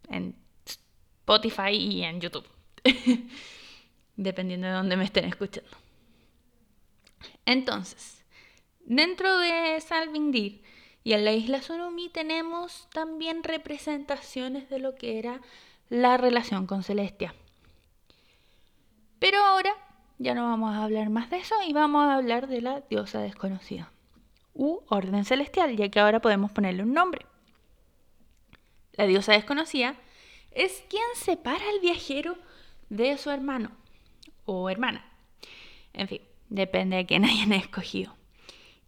en 0.10 0.36
Spotify 0.66 1.72
y 1.72 2.04
en 2.04 2.22
YouTube, 2.22 2.48
dependiendo 4.16 4.68
de 4.68 4.74
dónde 4.74 4.98
me 4.98 5.04
estén 5.04 5.26
escuchando. 5.26 5.70
Entonces, 7.46 8.24
dentro 8.86 9.38
de 9.40 9.80
Salvindir 9.82 10.64
y 11.04 11.14
en 11.14 11.26
la 11.26 11.34
isla 11.34 11.62
Surumi 11.62 12.10
tenemos 12.10 12.88
también 12.92 13.44
representaciones 13.44 14.70
de 14.70 14.80
lo 14.80 14.96
que 14.96 15.20
era 15.20 15.42
la 15.90 16.18
relación 16.18 16.66
con 16.66 16.84
Celestia. 16.84 17.36
Pero 19.20 19.44
ahora 19.44 19.74
ya 20.18 20.34
no 20.34 20.44
vamos 20.44 20.74
a 20.74 20.84
hablar 20.84 21.10
más 21.10 21.30
de 21.30 21.38
eso 21.38 21.56
y 21.68 21.74
vamos 21.74 22.06
a 22.06 22.16
hablar 22.16 22.48
de 22.48 22.62
la 22.62 22.82
diosa 22.82 23.20
desconocida 23.20 23.92
u 24.54 24.80
orden 24.88 25.26
celestial, 25.26 25.76
ya 25.76 25.90
que 25.90 26.00
ahora 26.00 26.22
podemos 26.22 26.52
ponerle 26.52 26.84
un 26.84 26.94
nombre. 26.94 27.26
La 28.94 29.06
diosa 29.06 29.34
desconocida 29.34 29.96
es 30.52 30.84
quien 30.90 31.04
separa 31.16 31.70
al 31.70 31.82
viajero 31.82 32.38
de 32.96 33.18
su 33.18 33.30
hermano 33.30 33.72
o 34.46 34.70
hermana. 34.70 35.12
En 35.94 36.08
fin, 36.08 36.22
depende 36.50 36.98
de 36.98 37.06
quién 37.06 37.26
hayan 37.26 37.54
escogido. 37.54 38.16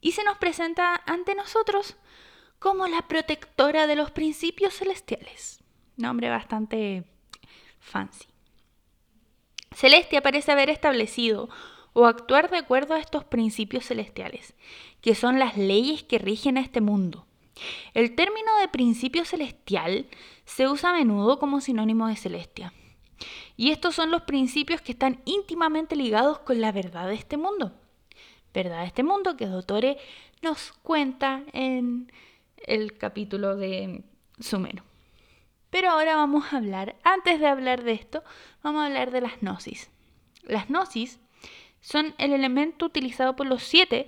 Y 0.01 0.11
se 0.11 0.23
nos 0.23 0.37
presenta 0.37 1.01
ante 1.05 1.35
nosotros 1.35 1.95
como 2.59 2.87
la 2.87 3.07
protectora 3.07 3.87
de 3.87 3.95
los 3.95 4.11
principios 4.11 4.73
celestiales. 4.75 5.63
Nombre 5.95 6.29
bastante 6.29 7.05
fancy. 7.79 8.27
Celestia 9.75 10.21
parece 10.21 10.51
haber 10.51 10.69
establecido 10.69 11.49
o 11.93 12.05
actuar 12.05 12.49
de 12.49 12.57
acuerdo 12.57 12.93
a 12.93 12.99
estos 12.99 13.23
principios 13.25 13.85
celestiales, 13.85 14.55
que 15.01 15.15
son 15.15 15.39
las 15.39 15.57
leyes 15.57 16.03
que 16.03 16.19
rigen 16.19 16.57
a 16.57 16.61
este 16.61 16.81
mundo. 16.81 17.25
El 17.93 18.15
término 18.15 18.55
de 18.59 18.67
principio 18.67 19.25
celestial 19.25 20.07
se 20.45 20.67
usa 20.67 20.91
a 20.91 20.93
menudo 20.93 21.39
como 21.39 21.61
sinónimo 21.61 22.07
de 22.07 22.15
celestia. 22.15 22.73
Y 23.57 23.71
estos 23.71 23.95
son 23.95 24.11
los 24.11 24.21
principios 24.21 24.81
que 24.81 24.91
están 24.91 25.19
íntimamente 25.25 25.95
ligados 25.95 26.39
con 26.39 26.61
la 26.61 26.71
verdad 26.71 27.07
de 27.07 27.15
este 27.15 27.37
mundo. 27.37 27.73
Verdad 28.53 28.81
de 28.81 28.87
este 28.87 29.03
mundo 29.03 29.35
que 29.35 29.47
Dottore 29.47 29.97
nos 30.43 30.73
cuenta 30.83 31.41
en 31.53 32.11
el 32.65 32.97
capítulo 32.97 33.55
de 33.55 34.03
Sumero. 34.39 34.83
Pero 35.71 35.89
ahora 35.89 36.15
vamos 36.15 36.53
a 36.53 36.57
hablar, 36.57 36.95
antes 37.03 37.39
de 37.39 37.47
hablar 37.47 37.83
de 37.83 37.93
esto, 37.93 38.23
vamos 38.61 38.83
a 38.83 38.85
hablar 38.85 39.11
de 39.11 39.21
las 39.21 39.41
gnosis. 39.41 39.89
Las 40.43 40.69
gnosis 40.69 41.19
son 41.81 42.13
el 42.19 42.33
elemento 42.33 42.85
utilizado 42.85 43.35
por 43.35 43.47
los 43.47 43.63
siete 43.63 44.07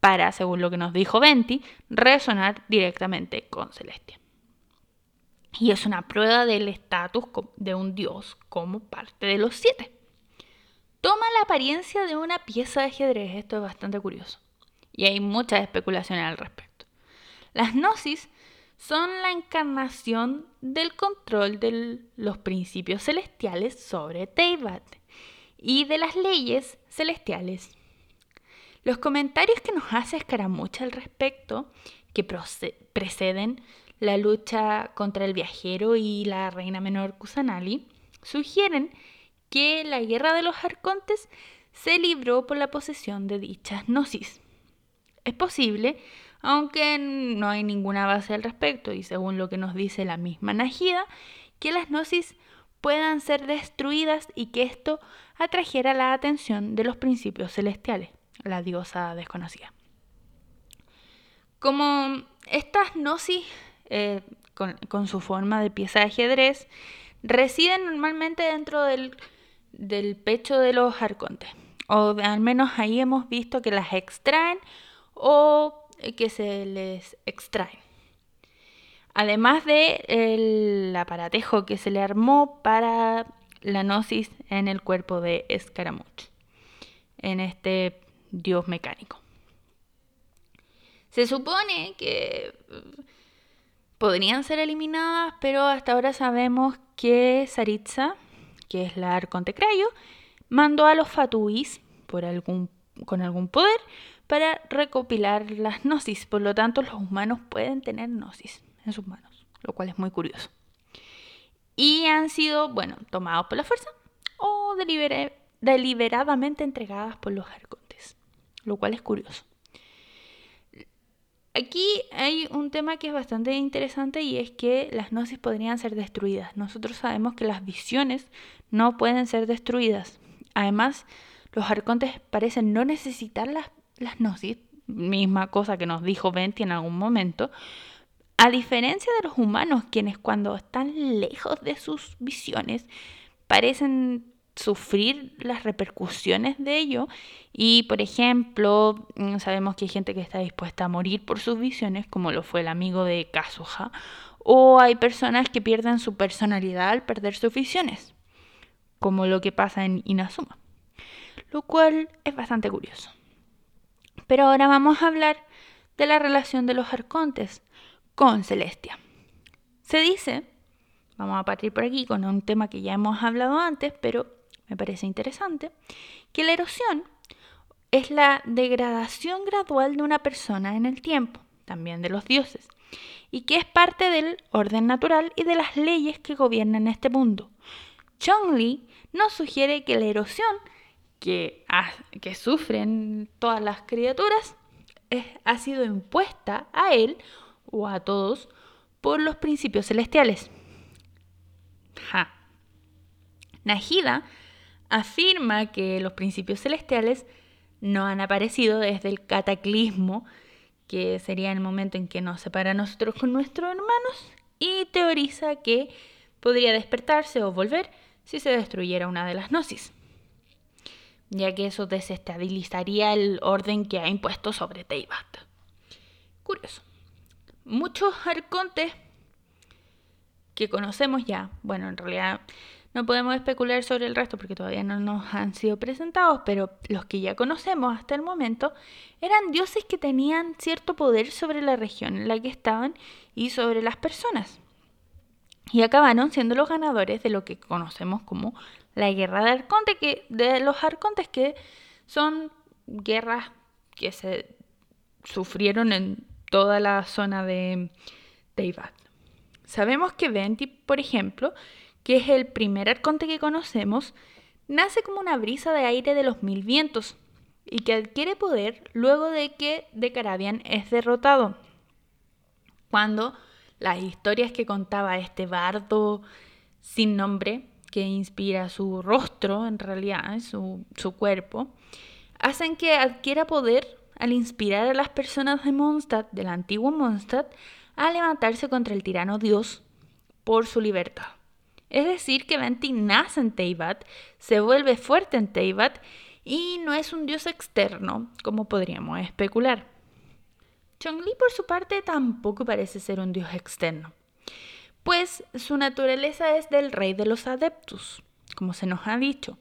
para, 0.00 0.32
según 0.32 0.60
lo 0.60 0.70
que 0.70 0.76
nos 0.76 0.92
dijo 0.92 1.20
Venti, 1.20 1.62
resonar 1.88 2.64
directamente 2.68 3.46
con 3.48 3.72
Celestia. 3.72 4.18
Y 5.58 5.70
es 5.70 5.86
una 5.86 6.08
prueba 6.08 6.46
del 6.46 6.68
estatus 6.68 7.24
de 7.56 7.74
un 7.74 7.94
dios 7.94 8.36
como 8.48 8.80
parte 8.80 9.26
de 9.26 9.38
los 9.38 9.54
siete. 9.56 9.92
Toma 11.00 11.24
la 11.36 11.42
apariencia 11.42 12.06
de 12.06 12.16
una 12.16 12.38
pieza 12.40 12.80
de 12.80 12.88
ajedrez, 12.88 13.36
esto 13.36 13.56
es 13.56 13.62
bastante 13.62 14.00
curioso. 14.00 14.40
Y 14.92 15.06
hay 15.06 15.20
muchas 15.20 15.62
especulaciones 15.62 16.24
al 16.24 16.36
respecto. 16.36 16.86
Las 17.54 17.72
gnosis 17.74 18.28
son 18.76 19.10
la 19.22 19.32
encarnación 19.32 20.46
del 20.60 20.94
control 20.94 21.58
de 21.60 22.00
los 22.16 22.38
principios 22.38 23.02
celestiales 23.02 23.84
sobre 23.84 24.26
Teyvat 24.26 24.84
y 25.56 25.84
de 25.84 25.98
las 25.98 26.14
leyes 26.16 26.78
celestiales. 26.88 27.76
Los 28.84 28.98
comentarios 28.98 29.60
que 29.60 29.72
nos 29.72 29.84
hace 29.92 30.16
Escaramucha 30.16 30.84
al 30.84 30.92
respecto, 30.92 31.70
que 32.14 32.24
preceden 32.24 33.60
la 34.00 34.16
lucha 34.16 34.92
contra 34.94 35.24
el 35.24 35.32
viajero 35.32 35.96
y 35.96 36.24
la 36.24 36.50
reina 36.50 36.80
menor 36.80 37.16
Kusanali, 37.18 37.86
sugieren 38.22 38.90
que 39.50 39.84
la 39.84 40.00
guerra 40.00 40.34
de 40.34 40.42
los 40.42 40.64
arcontes 40.64 41.28
se 41.72 41.98
libró 41.98 42.46
por 42.46 42.56
la 42.56 42.70
posesión 42.70 43.26
de 43.26 43.38
dichas 43.38 43.86
gnosis. 43.86 44.40
Es 45.24 45.34
posible, 45.34 45.98
aunque 46.40 46.98
no 46.98 47.48
hay 47.48 47.64
ninguna 47.64 48.06
base 48.06 48.34
al 48.34 48.42
respecto, 48.42 48.92
y 48.92 49.02
según 49.02 49.38
lo 49.38 49.48
que 49.48 49.56
nos 49.56 49.74
dice 49.74 50.04
la 50.04 50.16
misma 50.16 50.54
Najida, 50.54 51.04
que 51.58 51.72
las 51.72 51.88
gnosis 51.88 52.36
puedan 52.80 53.20
ser 53.20 53.46
destruidas 53.46 54.28
y 54.34 54.46
que 54.46 54.62
esto 54.62 55.00
atrajera 55.36 55.94
la 55.94 56.12
atención 56.12 56.76
de 56.76 56.84
los 56.84 56.96
principios 56.96 57.52
celestiales, 57.52 58.10
la 58.44 58.62
diosa 58.62 59.14
desconocida. 59.14 59.72
Como 61.58 62.22
estas 62.46 62.94
gnosis, 62.94 63.44
eh, 63.90 64.22
con, 64.54 65.06
su 65.06 65.20
forma 65.20 65.62
de 65.62 65.70
pieza 65.70 66.00
de 66.00 66.06
ajedrez, 66.06 66.68
residen 67.22 67.84
normalmente 67.84 68.42
dentro 68.42 68.82
del, 68.82 69.16
del 69.72 70.16
pecho 70.16 70.58
de 70.58 70.72
los 70.72 71.00
arcontes, 71.02 71.50
o 71.88 72.16
al 72.22 72.40
menos 72.40 72.70
ahí 72.76 73.00
hemos 73.00 73.28
visto 73.28 73.62
que 73.62 73.70
las 73.70 73.92
extraen 73.92 74.58
o 75.14 75.86
que 76.16 76.30
se 76.30 76.64
les 76.66 77.16
extraen 77.26 77.88
además 79.18 79.64
de 79.64 80.04
el 80.06 80.94
aparatejo 80.94 81.66
que 81.66 81.76
se 81.76 81.90
le 81.90 82.00
armó 82.00 82.60
para 82.62 83.26
la 83.62 83.82
gnosis 83.82 84.30
en 84.48 84.68
el 84.68 84.80
cuerpo 84.80 85.20
de 85.20 85.44
Escaramuch, 85.48 86.28
en 87.18 87.40
este 87.40 88.00
dios 88.30 88.68
mecánico. 88.68 89.20
Se 91.10 91.26
supone 91.26 91.94
que 91.98 92.54
podrían 93.98 94.44
ser 94.44 94.58
eliminadas, 94.60 95.34
pero 95.40 95.64
hasta 95.64 95.92
ahora 95.92 96.12
sabemos 96.12 96.78
que 96.96 97.46
Saritza, 97.48 98.14
que 98.68 98.84
es 98.84 98.96
la 98.96 99.16
Arconte 99.16 99.54
Crayo, 99.54 99.88
mandó 100.48 100.86
a 100.86 100.94
los 100.94 101.08
Fatuis 101.08 101.80
por 102.06 102.24
algún, 102.24 102.70
con 103.04 103.20
algún 103.22 103.48
poder 103.48 103.80
para 104.26 104.60
recopilar 104.70 105.50
las 105.50 105.82
gnosis. 105.84 106.26
Por 106.26 106.40
lo 106.42 106.54
tanto, 106.54 106.82
los 106.82 106.94
humanos 106.94 107.40
pueden 107.48 107.82
tener 107.82 108.08
gnosis 108.08 108.62
en 108.86 108.92
sus 108.92 109.06
manos, 109.06 109.46
lo 109.62 109.72
cual 109.72 109.88
es 109.88 109.98
muy 109.98 110.10
curioso. 110.10 110.50
Y 111.76 112.06
han 112.06 112.28
sido, 112.28 112.72
bueno, 112.72 112.96
tomados 113.10 113.46
por 113.46 113.56
la 113.56 113.64
fuerza 113.64 113.88
o 114.36 114.76
deliberadamente 115.60 116.64
entregadas 116.64 117.16
por 117.16 117.32
los 117.32 117.46
arcontes, 117.46 118.16
lo 118.64 118.76
cual 118.76 118.94
es 118.94 119.02
curioso. 119.02 119.44
Aquí 121.54 121.86
hay 122.12 122.46
un 122.50 122.70
tema 122.70 122.98
que 122.98 123.08
es 123.08 123.12
bastante 123.12 123.52
interesante 123.54 124.22
y 124.22 124.36
es 124.36 124.50
que 124.50 124.90
las 124.92 125.10
gnosis 125.10 125.38
podrían 125.38 125.78
ser 125.78 125.94
destruidas. 125.94 126.56
Nosotros 126.56 126.96
sabemos 126.96 127.34
que 127.34 127.44
las 127.44 127.64
visiones 127.64 128.26
no 128.70 128.96
pueden 128.96 129.26
ser 129.26 129.46
destruidas. 129.46 130.20
Además, 130.54 131.06
los 131.52 131.70
arcontes 131.70 132.20
parecen 132.30 132.72
no 132.72 132.84
necesitar 132.84 133.48
las, 133.48 133.70
las 133.96 134.18
gnosis, 134.18 134.58
misma 134.86 135.48
cosa 135.48 135.76
que 135.76 135.86
nos 135.86 136.02
dijo 136.02 136.32
Venti 136.32 136.62
en 136.62 136.72
algún 136.72 136.96
momento, 136.96 137.50
a 138.36 138.50
diferencia 138.50 139.12
de 139.20 139.28
los 139.28 139.36
humanos, 139.36 139.84
quienes 139.90 140.16
cuando 140.16 140.54
están 140.54 141.20
lejos 141.20 141.60
de 141.60 141.76
sus 141.76 142.16
visiones 142.20 142.86
parecen 143.48 144.32
sufrir 144.58 145.34
las 145.38 145.62
repercusiones 145.62 146.56
de 146.58 146.78
ello 146.78 147.08
y 147.52 147.84
por 147.84 148.00
ejemplo 148.00 149.06
mm, 149.16 149.38
sabemos 149.38 149.76
que 149.76 149.84
hay 149.84 149.88
gente 149.88 150.14
que 150.14 150.20
está 150.20 150.40
dispuesta 150.40 150.84
a 150.84 150.88
morir 150.88 151.24
por 151.24 151.38
sus 151.38 151.58
visiones 151.58 152.06
como 152.06 152.32
lo 152.32 152.42
fue 152.42 152.60
el 152.60 152.68
amigo 152.68 153.04
de 153.04 153.30
Kazuha 153.32 153.92
o 154.38 154.80
hay 154.80 154.96
personas 154.96 155.48
que 155.48 155.60
pierden 155.60 155.98
su 155.98 156.16
personalidad 156.16 156.90
al 156.90 157.04
perder 157.04 157.34
sus 157.34 157.54
visiones 157.54 158.14
como 158.98 159.26
lo 159.26 159.40
que 159.40 159.52
pasa 159.52 159.84
en 159.84 160.02
Inazuma 160.04 160.58
lo 161.52 161.62
cual 161.62 162.08
es 162.24 162.34
bastante 162.34 162.70
curioso 162.70 163.10
pero 164.26 164.46
ahora 164.46 164.68
vamos 164.68 165.02
a 165.02 165.06
hablar 165.06 165.36
de 165.96 166.06
la 166.06 166.18
relación 166.18 166.66
de 166.66 166.74
los 166.74 166.94
arcontes 166.94 167.62
con 168.14 168.44
Celestia. 168.44 168.98
Se 169.82 169.98
dice, 169.98 170.44
vamos 171.16 171.38
a 171.38 171.44
partir 171.44 171.72
por 171.72 171.84
aquí 171.84 172.04
con 172.04 172.24
un 172.24 172.42
tema 172.42 172.68
que 172.68 172.82
ya 172.82 172.94
hemos 172.94 173.22
hablado 173.22 173.58
antes, 173.58 173.92
pero 174.00 174.26
me 174.68 174.76
parece 174.76 175.06
interesante, 175.06 175.70
que 176.32 176.44
la 176.44 176.52
erosión 176.52 177.04
es 177.90 178.10
la 178.10 178.42
degradación 178.44 179.44
gradual 179.44 179.96
de 179.96 180.02
una 180.02 180.18
persona 180.18 180.76
en 180.76 180.86
el 180.86 181.00
tiempo, 181.00 181.40
también 181.64 182.02
de 182.02 182.10
los 182.10 182.24
dioses, 182.24 182.68
y 183.30 183.42
que 183.42 183.56
es 183.56 183.64
parte 183.64 184.10
del 184.10 184.36
orden 184.50 184.86
natural 184.86 185.32
y 185.36 185.44
de 185.44 185.54
las 185.54 185.76
leyes 185.76 186.18
que 186.18 186.34
gobiernan 186.34 186.86
este 186.86 187.10
mundo. 187.10 187.50
Chong-Li 188.18 188.88
nos 189.12 189.32
sugiere 189.32 189.84
que 189.84 189.98
la 189.98 190.06
erosión 190.06 190.56
que, 191.18 191.64
que 192.20 192.34
sufren 192.34 193.28
todas 193.38 193.60
las 193.60 193.82
criaturas 193.82 194.54
ha 195.44 195.58
sido 195.58 195.84
impuesta 195.84 196.68
a 196.72 196.94
él 196.94 197.16
o 197.66 197.88
a 197.88 198.00
todos 198.00 198.48
por 199.00 199.20
los 199.20 199.36
principios 199.36 199.86
celestiales. 199.86 200.50
Ja. 202.10 202.34
Najida 203.64 204.24
afirma 204.88 205.66
que 205.72 206.00
los 206.00 206.12
principios 206.14 206.60
celestiales 206.60 207.26
no 207.80 208.06
han 208.06 208.20
aparecido 208.20 208.78
desde 208.78 209.08
el 209.08 209.24
cataclismo 209.24 210.24
que 210.88 211.18
sería 211.18 211.52
el 211.52 211.60
momento 211.60 211.98
en 211.98 212.08
que 212.08 212.22
nos 212.22 212.40
separa 212.40 212.72
a 212.72 212.74
nosotros 212.74 213.14
con 213.14 213.32
nuestros 213.32 213.70
hermanos, 213.70 214.32
y 214.58 214.86
teoriza 214.86 215.56
que 215.56 215.90
podría 216.40 216.72
despertarse 216.72 217.42
o 217.42 217.52
volver 217.52 217.90
si 218.24 218.40
se 218.40 218.50
destruyera 218.50 219.06
una 219.06 219.26
de 219.26 219.34
las 219.34 219.50
gnosis, 219.50 219.92
ya 221.30 221.54
que 221.54 221.66
eso 221.66 221.86
desestabilizaría 221.86 223.12
el 223.12 223.38
orden 223.42 223.86
que 223.86 224.00
ha 224.00 224.08
impuesto 224.08 224.52
sobre 224.52 224.84
Teyvat. 224.84 225.38
Curioso. 226.42 226.82
Muchos 227.64 228.14
arcontes 228.26 228.92
que 230.54 230.68
conocemos 230.68 231.24
ya, 231.24 231.50
bueno, 231.62 231.88
en 231.88 231.96
realidad 231.96 232.40
no 232.94 233.04
podemos 233.04 233.34
especular 233.34 233.82
sobre 233.84 234.06
el 234.06 234.14
resto 234.14 234.38
porque 234.38 234.54
todavía 234.54 234.82
no 234.82 234.98
nos 234.98 235.34
han 235.34 235.54
sido 235.54 235.76
presentados, 235.76 236.42
pero 236.44 236.70
los 236.88 237.04
que 237.04 237.20
ya 237.20 237.36
conocemos 237.36 237.96
hasta 237.96 238.14
el 238.14 238.22
momento 238.22 238.72
eran 239.20 239.50
dioses 239.50 239.84
que 239.84 239.98
tenían 239.98 240.54
cierto 240.58 240.96
poder 240.96 241.30
sobre 241.30 241.60
la 241.60 241.76
región 241.76 242.16
en 242.16 242.28
la 242.28 242.40
que 242.40 242.48
estaban 242.48 242.94
y 243.34 243.50
sobre 243.50 243.82
las 243.82 243.96
personas. 243.96 244.60
Y 245.70 245.82
acabaron 245.82 246.32
siendo 246.32 246.54
los 246.54 246.68
ganadores 246.68 247.22
de 247.22 247.28
lo 247.28 247.44
que 247.44 247.58
conocemos 247.58 248.22
como 248.22 248.54
la 248.94 249.12
guerra 249.12 249.44
de 249.44 249.50
Arconte, 249.50 249.96
que, 249.96 250.26
de 250.30 250.60
los 250.60 250.82
Arcontes, 250.82 251.28
que 251.28 251.54
son 252.06 252.50
guerras 252.86 253.52
que 253.94 254.12
se 254.12 254.56
sufrieron 255.24 255.92
en 255.92 256.26
toda 256.50 256.80
la 256.80 257.04
zona 257.04 257.44
de 257.44 257.90
Teyvat. 258.54 258.92
Sabemos 259.64 260.14
que 260.14 260.30
Venti, 260.30 260.66
por 260.66 260.98
ejemplo, 260.98 261.52
que 262.08 262.16
es 262.16 262.30
el 262.30 262.46
primer 262.46 262.88
arconte 262.88 263.26
que 263.26 263.38
conocemos, 263.38 264.14
nace 264.66 265.02
como 265.02 265.20
una 265.20 265.36
brisa 265.36 265.74
de 265.74 265.84
aire 265.84 266.14
de 266.14 266.22
los 266.22 266.42
mil 266.42 266.62
vientos 266.62 267.18
y 267.66 267.80
que 267.80 267.92
adquiere 267.92 268.34
poder 268.34 268.82
luego 268.94 269.26
de 269.26 269.52
que 269.56 269.86
Decarabian 269.92 270.62
es 270.64 270.88
derrotado. 270.88 271.58
Cuando 272.90 273.34
las 273.78 274.02
historias 274.02 274.52
que 274.52 274.64
contaba 274.64 275.18
este 275.18 275.44
bardo 275.44 276.22
sin 276.80 277.14
nombre, 277.14 277.66
que 277.90 278.00
inspira 278.00 278.70
su 278.70 279.02
rostro, 279.02 279.66
en 279.66 279.78
realidad, 279.78 280.40
su, 280.40 280.86
su 280.96 281.14
cuerpo, 281.14 281.68
hacen 282.38 282.76
que 282.76 282.94
adquiera 282.94 283.46
poder 283.46 283.86
al 284.18 284.32
inspirar 284.32 284.88
a 284.88 284.94
las 284.94 285.10
personas 285.10 285.62
de 285.62 285.72
Mondstadt, 285.72 286.32
del 286.32 286.46
antiguo 286.46 286.90
Mondstadt, 286.90 287.52
a 287.96 288.10
levantarse 288.10 288.70
contra 288.70 288.94
el 288.94 289.02
tirano 289.02 289.38
Dios 289.38 289.82
por 290.44 290.66
su 290.66 290.80
libertad. 290.80 291.37
Es 291.90 292.04
decir, 292.04 292.46
que 292.46 292.58
Venti 292.58 292.92
nace 292.92 293.40
en 293.40 293.52
Teyvat, 293.52 294.04
se 294.38 294.60
vuelve 294.60 294.96
fuerte 294.96 295.36
en 295.36 295.52
Teyvat 295.52 296.00
y 296.44 296.78
no 296.84 296.92
es 296.92 297.12
un 297.12 297.26
dios 297.26 297.46
externo, 297.46 298.30
como 298.42 298.66
podríamos 298.66 299.20
especular. 299.20 299.86
Chongli, 301.00 301.32
por 301.38 301.50
su 301.52 301.64
parte, 301.64 302.02
tampoco 302.02 302.64
parece 302.64 303.00
ser 303.00 303.20
un 303.20 303.32
dios 303.32 303.54
externo, 303.54 304.12
pues 305.02 305.44
su 305.54 305.76
naturaleza 305.76 306.56
es 306.56 306.68
del 306.70 306.90
rey 306.90 307.14
de 307.14 307.26
los 307.26 307.46
adeptus, 307.46 308.22
como 308.56 308.74
se 308.74 308.86
nos 308.86 309.06
ha 309.06 309.16
dicho, 309.16 309.58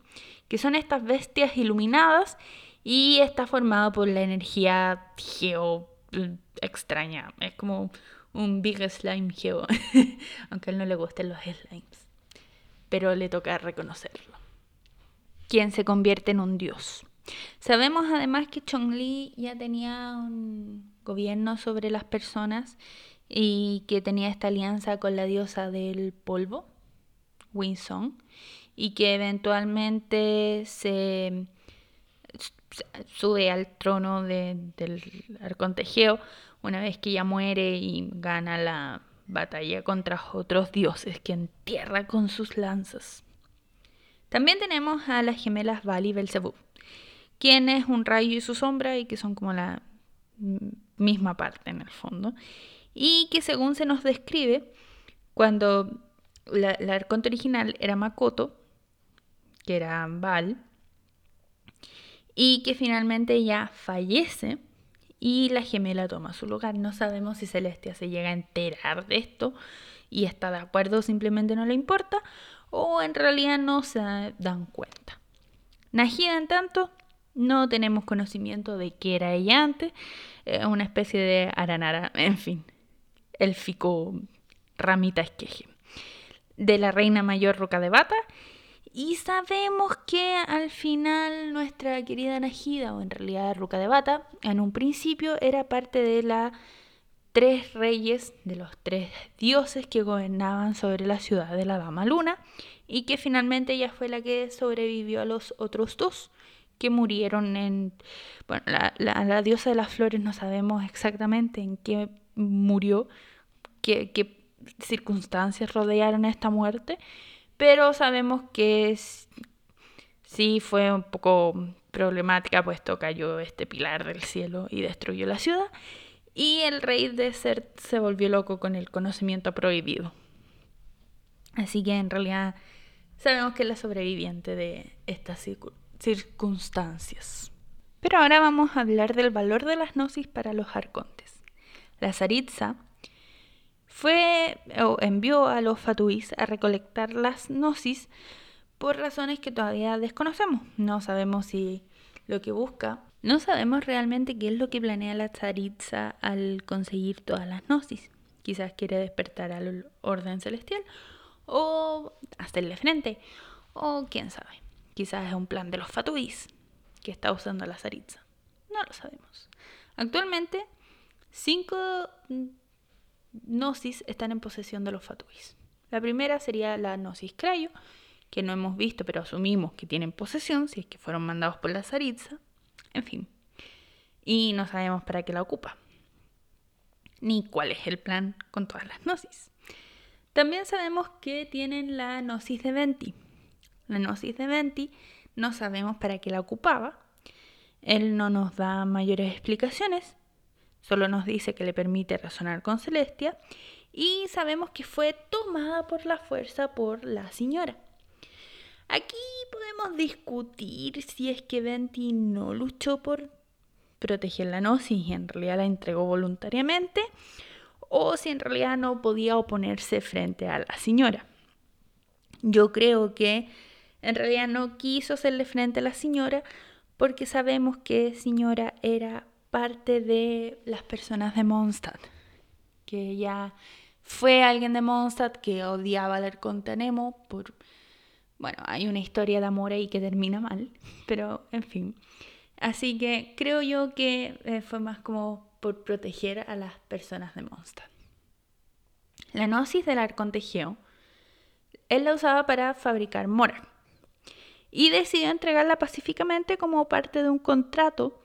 que 0.48 0.58
son 0.58 0.76
estas 0.76 1.04
bestias 1.04 1.56
iluminadas 1.58 2.38
y 2.84 3.20
está 3.20 3.48
formado 3.48 3.92
por 3.92 4.08
la 4.08 4.22
energía 4.22 5.12
geo 5.18 5.90
extraña. 6.62 7.34
Es 7.40 7.54
como 7.54 7.92
un 8.34 8.62
big 8.62 8.90
slime 8.90 9.34
geo, 9.34 9.68
aunque 10.50 10.70
a 10.70 10.74
él 10.74 10.80
no 10.80 10.86
le 10.86 10.96
gusten 10.96 11.30
los 11.30 11.40
slimes, 11.40 12.07
pero 12.90 13.16
le 13.16 13.30
toca 13.30 13.58
reconocerlo. 13.58 14.38
Quien 15.48 15.72
se 15.72 15.86
convierte 15.86 16.32
en 16.32 16.40
un 16.40 16.58
dios. 16.58 17.06
Sabemos 17.60 18.06
además 18.14 18.48
que 18.48 18.64
Chongli 18.64 19.34
ya 19.38 19.58
tenía 19.58 20.16
un 20.18 20.94
gobierno 21.04 21.58
sobre 21.58 21.90
las 21.90 22.04
personas 22.04 22.78
y 23.30 23.84
que 23.88 24.02
tenía 24.02 24.30
esta 24.30 24.48
alianza 24.48 25.00
con 25.00 25.16
la 25.16 25.26
diosa 25.26 25.72
del 25.72 26.14
polvo, 26.14 26.68
Winsong, 27.54 28.18
y 28.76 28.92
que 28.92 29.16
eventualmente 29.16 30.64
se 30.66 31.48
sube 33.08 33.50
al 33.50 33.68
trono 33.78 34.24
del 34.24 34.74
arconte 35.42 35.84
Geo 35.84 36.20
una 36.62 36.82
vez 36.82 36.98
que 36.98 37.12
ella 37.12 37.24
muere 37.24 37.78
y 37.78 38.10
gana 38.14 38.58
la 38.58 39.02
batalla 39.28 39.84
contra 39.84 40.20
otros 40.34 40.72
dioses 40.72 41.20
que 41.20 41.34
entierra 41.34 42.08
con 42.08 42.30
sus 42.30 42.58
lanzas. 42.58 43.24
También 44.30 44.60
tenemos 44.60 45.08
a 45.08 45.22
las 45.22 45.42
gemelas 45.42 45.84
Vali 45.84 46.10
y 46.10 46.14
Belzebub, 46.14 46.56
quienes 47.40 47.86
un 47.86 48.06
rayo 48.06 48.36
y 48.36 48.42
su 48.42 48.56
sombra 48.56 48.98
y 48.98 49.06
que 49.06 49.18
son 49.18 49.36
como 49.36 49.54
la 49.54 49.82
misma 50.98 51.38
parte 51.38 51.70
en 51.70 51.82
el 51.82 51.90
fondo, 51.90 52.34
y 52.94 53.28
que 53.32 53.42
según 53.42 53.76
se 53.76 53.86
nos 53.86 54.04
describe, 54.04 54.74
cuando 55.34 56.02
la, 56.46 56.78
arconte 56.90 57.30
original 57.30 57.76
era 57.80 57.96
Makoto, 57.96 58.60
que 59.66 59.76
era 59.76 60.06
Val, 60.10 60.64
y 62.34 62.64
que 62.64 62.76
finalmente 62.76 63.44
ya 63.44 63.72
fallece 63.74 64.58
y 65.20 65.50
la 65.50 65.62
gemela 65.62 66.08
toma 66.08 66.34
su 66.34 66.48
lugar. 66.48 66.76
No 66.76 66.94
sabemos 66.94 67.38
si 67.38 67.48
Celestia 67.48 67.96
se 67.96 68.10
llega 68.10 68.30
a 68.30 68.34
enterar 68.34 69.08
de 69.08 69.18
esto 69.18 69.54
y 70.10 70.26
está 70.26 70.52
de 70.52 70.58
acuerdo, 70.58 71.02
simplemente 71.02 71.56
no 71.56 71.66
le 71.66 71.74
importa, 71.74 72.18
o 72.70 73.02
en 73.02 73.14
realidad 73.14 73.58
no 73.58 73.84
se 73.84 74.00
dan 74.38 74.66
cuenta. 74.66 75.20
Najida, 75.92 76.38
en 76.38 76.48
tanto, 76.48 76.92
no 77.34 77.68
tenemos 77.70 78.06
conocimiento 78.06 78.78
de 78.78 78.92
qué 78.92 79.16
era 79.16 79.34
ella 79.34 79.64
antes, 79.64 79.94
una 80.68 80.84
especie 80.84 81.20
de 81.20 81.52
aranara, 81.56 82.12
en 82.14 82.38
fin, 82.38 82.64
élfico 83.34 84.14
ramita 84.78 85.22
esqueje. 85.22 85.68
De 86.56 86.78
la 86.78 86.92
reina 86.92 87.22
mayor 87.24 87.58
Roca 87.58 87.80
de 87.80 87.90
Bata. 87.90 88.16
Y 89.00 89.14
sabemos 89.18 89.96
que 90.08 90.34
al 90.48 90.72
final 90.72 91.54
nuestra 91.54 92.04
querida 92.04 92.40
Najida, 92.40 92.96
o 92.96 93.02
en 93.02 93.12
realidad 93.12 93.56
Ruca 93.56 93.78
de 93.78 93.88
Bata, 93.88 94.28
en 94.42 94.60
un 94.60 94.72
principio 94.72 95.36
era 95.40 95.70
parte 95.70 96.02
de 96.02 96.24
la 96.24 96.52
tres 97.32 97.76
reyes, 97.76 98.34
de 98.44 98.56
los 98.56 98.76
tres 98.82 99.12
dioses 99.38 99.86
que 99.86 100.02
gobernaban 100.02 100.74
sobre 100.74 101.06
la 101.06 101.20
ciudad 101.20 101.56
de 101.56 101.64
la 101.64 101.78
Dama 101.78 102.06
Luna, 102.06 102.40
y 102.88 103.04
que 103.04 103.18
finalmente 103.18 103.74
ella 103.74 103.92
fue 103.92 104.10
la 104.10 104.20
que 104.20 104.50
sobrevivió 104.50 105.22
a 105.22 105.26
los 105.26 105.54
otros 105.60 105.96
dos 105.96 106.32
que 106.80 106.90
murieron 106.90 107.56
en... 107.56 107.94
Bueno, 108.48 108.64
la, 108.66 109.42
diosa 109.44 109.70
de 109.70 109.76
las 109.76 109.94
flores 109.94 110.22
no 110.22 110.34
sabemos 110.34 110.84
exactamente 110.84 111.62
en 111.62 111.78
qué 111.78 112.10
murió, 112.34 113.08
qué, 113.84 114.12
qué 114.12 114.44
circunstancias 114.80 115.72
rodearon 115.72 116.26
esta 116.26 116.50
muerte, 116.50 116.98
pero 117.58 117.94
sabemos 117.94 118.44
que 118.54 118.98
sí 120.24 120.60
fue 120.60 120.92
un 120.94 121.04
poco 121.04 121.54
problemática, 121.92 122.64
puesto 122.64 123.00
cayó 123.00 123.40
este 123.40 123.66
pilar 123.66 124.06
del 124.06 124.22
cielo 124.22 124.68
y 124.70 124.82
destruyó 124.82 125.26
la 125.26 125.40
ciudad, 125.40 125.66
y 126.34 126.60
el 126.62 126.82
rey 126.84 127.08
de 127.08 127.34
Ser 127.34 127.72
se 127.78 127.98
volvió 127.98 128.30
loco 128.30 128.60
con 128.60 128.76
el 128.76 128.92
conocimiento 128.92 129.54
prohibido. 129.54 130.14
Así 131.56 131.84
que 131.84 131.96
en 131.96 132.12
realidad 132.12 132.54
sabemos 133.18 133.56
que 133.56 133.64
es 133.64 133.70
la 133.70 133.76
sobreviviente 133.76 134.56
de 134.56 134.94
estas 135.08 135.44
circunstancias. 136.00 137.52
Pero 138.00 138.20
ahora 138.20 138.40
vamos 138.40 138.78
a 138.78 138.82
hablar 138.82 139.16
del 139.16 139.32
valor 139.32 139.66
de 139.66 139.76
las 139.76 139.96
gnosis 139.96 140.28
para 140.28 140.54
los 140.54 140.76
arcontes. 140.76 141.44
La 142.00 142.14
zaritza 142.14 142.76
fue 143.98 144.60
o 144.80 144.98
envió 145.00 145.48
a 145.48 145.60
los 145.62 145.80
fatuís 145.80 146.32
a 146.38 146.46
recolectar 146.46 147.14
las 147.14 147.50
gnosis 147.50 148.10
por 148.78 148.96
razones 148.96 149.40
que 149.40 149.52
todavía 149.52 149.98
desconocemos. 149.98 150.62
No 150.78 151.02
sabemos 151.02 151.48
si 151.48 151.82
lo 152.28 152.40
que 152.40 152.52
busca, 152.52 153.00
no 153.24 153.40
sabemos 153.40 153.88
realmente 153.88 154.38
qué 154.38 154.50
es 154.50 154.54
lo 154.54 154.70
que 154.70 154.80
planea 154.80 155.16
la 155.16 155.30
tzaritza 155.30 156.12
al 156.22 156.62
conseguir 156.64 157.22
todas 157.22 157.48
las 157.48 157.64
gnosis. 157.68 158.12
Quizás 158.44 158.72
quiere 158.74 158.98
despertar 159.00 159.52
al 159.52 159.90
orden 160.02 160.42
celestial 160.42 160.84
o 161.48 162.14
hacerle 162.38 162.78
frente 162.78 163.18
o 163.74 164.06
quién 164.12 164.30
sabe. 164.30 164.62
Quizás 164.94 165.28
es 165.28 165.34
un 165.34 165.48
plan 165.48 165.72
de 165.72 165.80
los 165.80 165.88
fatuís 165.88 166.50
que 167.02 167.10
está 167.10 167.32
usando 167.32 167.66
la 167.66 167.80
zaritza. 167.80 168.24
No 168.72 168.84
lo 168.84 168.94
sabemos. 168.94 169.50
Actualmente, 169.96 170.64
cinco 171.32 171.76
gnosis 173.44 174.04
están 174.08 174.32
en 174.32 174.40
posesión 174.40 174.84
de 174.84 174.92
los 174.92 175.04
fatuis. 175.04 175.56
La 175.92 176.02
primera 176.02 176.40
sería 176.40 176.78
la 176.78 176.98
gnosis 176.98 177.34
crayo, 177.34 177.70
que 178.30 178.44
no 178.44 178.54
hemos 178.54 178.76
visto, 178.76 179.06
pero 179.06 179.22
asumimos 179.22 179.74
que 179.74 179.86
tienen 179.86 180.12
posesión, 180.12 180.68
si 180.68 180.82
es 180.82 180.86
que 180.86 180.98
fueron 180.98 181.26
mandados 181.26 181.58
por 181.58 181.72
la 181.72 181.84
zaritza. 181.84 182.40
En 182.94 183.04
fin. 183.04 183.28
Y 184.26 184.54
no 184.54 184.68
sabemos 184.68 185.04
para 185.04 185.24
qué 185.24 185.32
la 185.32 185.42
ocupa. 185.42 185.78
Ni 187.22 187.46
cuál 187.46 187.72
es 187.72 187.88
el 187.88 188.00
plan 188.00 188.36
con 188.52 188.68
todas 188.68 188.86
las 188.86 189.00
gnosis. 189.04 189.52
También 190.34 190.66
sabemos 190.66 191.10
que 191.22 191.46
tienen 191.46 191.98
la 191.98 192.22
gnosis 192.22 192.62
de 192.64 192.72
Venti. 192.72 193.16
La 193.88 193.98
gnosis 193.98 194.38
de 194.38 194.48
Venti 194.48 194.92
no 195.36 195.54
sabemos 195.54 195.96
para 195.98 196.18
qué 196.20 196.30
la 196.30 196.42
ocupaba. 196.42 197.00
Él 197.82 198.18
no 198.18 198.30
nos 198.30 198.58
da 198.58 198.84
mayores 198.84 199.32
explicaciones, 199.32 200.17
solo 200.88 201.08
nos 201.08 201.26
dice 201.26 201.54
que 201.54 201.66
le 201.66 201.74
permite 201.74 202.18
razonar 202.18 202.62
con 202.62 202.80
Celestia 202.80 203.38
y 203.92 204.26
sabemos 204.30 204.70
que 204.70 204.84
fue 204.84 205.16
tomada 205.30 205.88
por 205.88 206.06
la 206.06 206.18
fuerza 206.18 206.74
por 206.74 207.04
la 207.04 207.32
señora. 207.32 207.76
Aquí 208.88 209.16
podemos 209.52 209.98
discutir 209.98 211.02
si 211.04 211.30
es 211.30 211.42
que 211.42 211.62
Venti 211.62 212.14
no 212.14 212.54
luchó 212.54 213.04
por 213.04 213.30
proteger 214.00 214.48
la 214.48 214.62
gnosis 214.62 215.08
y 215.08 215.14
en 215.14 215.28
realidad 215.28 215.58
la 215.58 215.66
entregó 215.66 216.06
voluntariamente 216.06 217.02
o 217.90 218.16
si 218.16 218.30
en 218.30 218.40
realidad 218.40 218.78
no 218.78 219.02
podía 219.02 219.38
oponerse 219.38 220.00
frente 220.00 220.48
a 220.48 220.60
la 220.60 220.78
señora. 220.78 221.26
Yo 222.42 222.72
creo 222.72 223.14
que 223.14 223.50
en 224.02 224.16
realidad 224.16 224.48
no 224.48 224.78
quiso 224.78 225.16
hacerle 225.16 225.44
frente 225.44 225.80
a 225.80 225.84
la 225.84 225.94
señora 225.94 226.44
porque 226.96 227.26
sabemos 227.26 227.78
que 227.78 228.16
señora 228.16 228.74
era 228.84 229.26
parte 229.50 230.02
de 230.02 230.60
las 230.66 230.84
personas 230.84 231.36
de 231.36 231.44
Mondstadt, 231.44 232.00
que 232.86 233.12
ella 233.12 233.54
fue 234.04 234.44
alguien 234.44 234.74
de 234.74 234.82
Mondstadt 234.82 235.38
que 235.38 235.66
odiaba 235.66 236.16
al 236.16 236.26
Arconte 236.26 236.76
Nemo 236.76 237.26
por... 237.28 237.54
Bueno, 238.40 238.58
hay 238.66 238.88
una 238.88 239.00
historia 239.00 239.40
de 239.40 239.48
amor 239.48 239.74
ahí 239.74 239.88
que 239.88 240.00
termina 240.00 240.40
mal, 240.40 240.70
pero 241.08 241.48
en 241.52 241.64
fin. 241.64 241.96
Así 242.60 242.98
que 242.98 243.34
creo 243.36 243.62
yo 243.62 243.94
que 243.96 244.40
eh, 244.44 244.62
fue 244.62 244.80
más 244.80 245.00
como 245.00 245.50
por 245.60 245.84
proteger 245.84 246.46
a 246.50 246.56
las 246.56 246.78
personas 246.88 247.36
de 247.36 247.44
Mondstadt. 247.44 247.90
La 249.34 249.48
gnosis 249.48 249.86
del 249.86 250.00
Arconte 250.00 250.40
Geo, 250.40 250.78
él 251.90 252.06
la 252.06 252.14
usaba 252.14 252.46
para 252.46 252.74
fabricar 252.74 253.28
mora 253.28 253.68
y 254.72 254.90
decidió 254.90 255.30
entregarla 255.30 255.78
pacíficamente 255.78 256.58
como 256.58 256.88
parte 256.88 257.24
de 257.24 257.30
un 257.30 257.40
contrato 257.40 258.22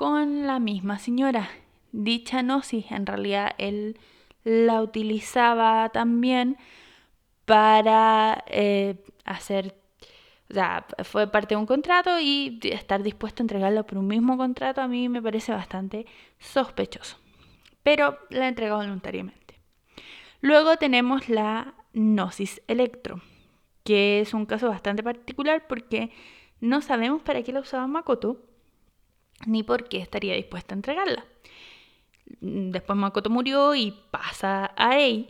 con 0.00 0.46
la 0.46 0.60
misma 0.60 0.98
señora. 0.98 1.50
Dicha 1.92 2.40
gnosis 2.40 2.90
en 2.90 3.04
realidad 3.04 3.52
él 3.58 3.98
la 4.44 4.80
utilizaba 4.80 5.90
también 5.90 6.56
para 7.44 8.42
eh, 8.46 9.04
hacer, 9.26 9.76
o 10.48 10.54
sea, 10.54 10.86
fue 11.04 11.30
parte 11.30 11.54
de 11.54 11.60
un 11.60 11.66
contrato 11.66 12.18
y 12.18 12.60
estar 12.62 13.02
dispuesto 13.02 13.42
a 13.42 13.44
entregarlo 13.44 13.84
por 13.84 13.98
un 13.98 14.06
mismo 14.06 14.38
contrato 14.38 14.80
a 14.80 14.88
mí 14.88 15.10
me 15.10 15.20
parece 15.20 15.52
bastante 15.52 16.06
sospechoso. 16.38 17.18
Pero 17.82 18.16
la 18.30 18.48
entregó 18.48 18.76
voluntariamente. 18.76 19.60
Luego 20.40 20.76
tenemos 20.76 21.28
la 21.28 21.74
gnosis 21.92 22.62
electro 22.68 23.20
que 23.84 24.20
es 24.20 24.32
un 24.32 24.46
caso 24.46 24.70
bastante 24.70 25.02
particular 25.02 25.66
porque 25.68 26.10
no 26.62 26.80
sabemos 26.80 27.20
para 27.20 27.42
qué 27.42 27.52
la 27.52 27.60
usaba 27.60 27.86
Makoto 27.86 28.49
ni 29.46 29.62
por 29.62 29.88
qué 29.88 29.98
estaría 29.98 30.34
dispuesta 30.34 30.74
a 30.74 30.76
entregarla. 30.76 31.24
Después 32.40 32.98
Makoto 32.98 33.30
murió 33.30 33.74
y 33.74 33.94
pasa 34.10 34.72
a 34.76 34.98
Ei, 34.98 35.28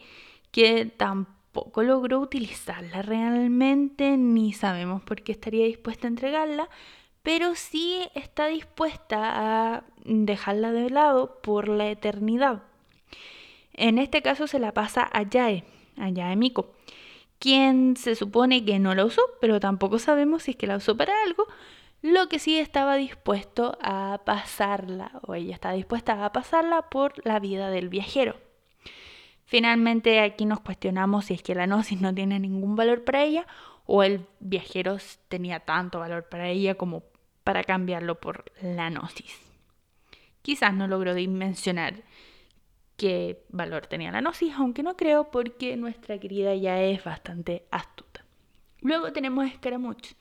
que 0.50 0.86
tampoco 0.86 1.82
logró 1.82 2.20
utilizarla 2.20 3.02
realmente, 3.02 4.16
ni 4.16 4.52
sabemos 4.52 5.02
por 5.02 5.22
qué 5.22 5.32
estaría 5.32 5.66
dispuesta 5.66 6.06
a 6.06 6.10
entregarla, 6.10 6.68
pero 7.22 7.54
sí 7.54 8.00
está 8.14 8.46
dispuesta 8.46 9.76
a 9.76 9.84
dejarla 10.04 10.72
de 10.72 10.90
lado 10.90 11.40
por 11.42 11.68
la 11.68 11.90
eternidad. 11.90 12.62
En 13.72 13.98
este 13.98 14.22
caso 14.22 14.46
se 14.46 14.58
la 14.58 14.72
pasa 14.72 15.08
a 15.12 15.22
Yae, 15.22 15.64
a 15.96 16.10
Yae 16.10 16.36
Miko 16.36 16.74
quien 17.40 17.96
se 17.96 18.14
supone 18.14 18.64
que 18.64 18.78
no 18.78 18.94
la 18.94 19.04
usó, 19.04 19.22
pero 19.40 19.58
tampoco 19.58 19.98
sabemos 19.98 20.44
si 20.44 20.52
es 20.52 20.56
que 20.56 20.68
la 20.68 20.76
usó 20.76 20.96
para 20.96 21.14
algo, 21.26 21.48
lo 22.02 22.28
que 22.28 22.38
sí 22.38 22.58
estaba 22.58 22.96
dispuesto 22.96 23.78
a 23.82 24.22
pasarla, 24.24 25.20
o 25.22 25.34
ella 25.34 25.54
está 25.54 25.72
dispuesta 25.72 26.24
a 26.24 26.32
pasarla 26.32 26.88
por 26.88 27.24
la 27.26 27.38
vida 27.38 27.70
del 27.70 27.88
viajero. 27.88 28.36
Finalmente 29.44 30.20
aquí 30.20 30.44
nos 30.44 30.60
cuestionamos 30.60 31.26
si 31.26 31.34
es 31.34 31.42
que 31.42 31.54
la 31.54 31.66
gnosis 31.66 32.00
no 32.00 32.14
tiene 32.14 32.38
ningún 32.38 32.76
valor 32.76 33.04
para 33.04 33.24
ella 33.24 33.46
o 33.84 34.04
el 34.04 34.24
viajero 34.38 34.98
tenía 35.28 35.58
tanto 35.58 35.98
valor 35.98 36.28
para 36.28 36.48
ella 36.48 36.76
como 36.76 37.02
para 37.42 37.64
cambiarlo 37.64 38.20
por 38.20 38.44
la 38.62 38.88
gnosis. 38.88 39.36
Quizás 40.42 40.72
no 40.72 40.86
logró 40.86 41.14
dimensionar 41.14 42.04
qué 42.96 43.42
valor 43.48 43.88
tenía 43.88 44.12
la 44.12 44.20
gnosis, 44.20 44.54
aunque 44.54 44.84
no 44.84 44.96
creo 44.96 45.32
porque 45.32 45.76
nuestra 45.76 46.18
querida 46.18 46.54
ya 46.54 46.80
es 46.80 47.02
bastante 47.02 47.66
astuta. 47.72 48.24
Luego 48.82 49.12
tenemos 49.12 49.46
Escaramuch, 49.46 50.12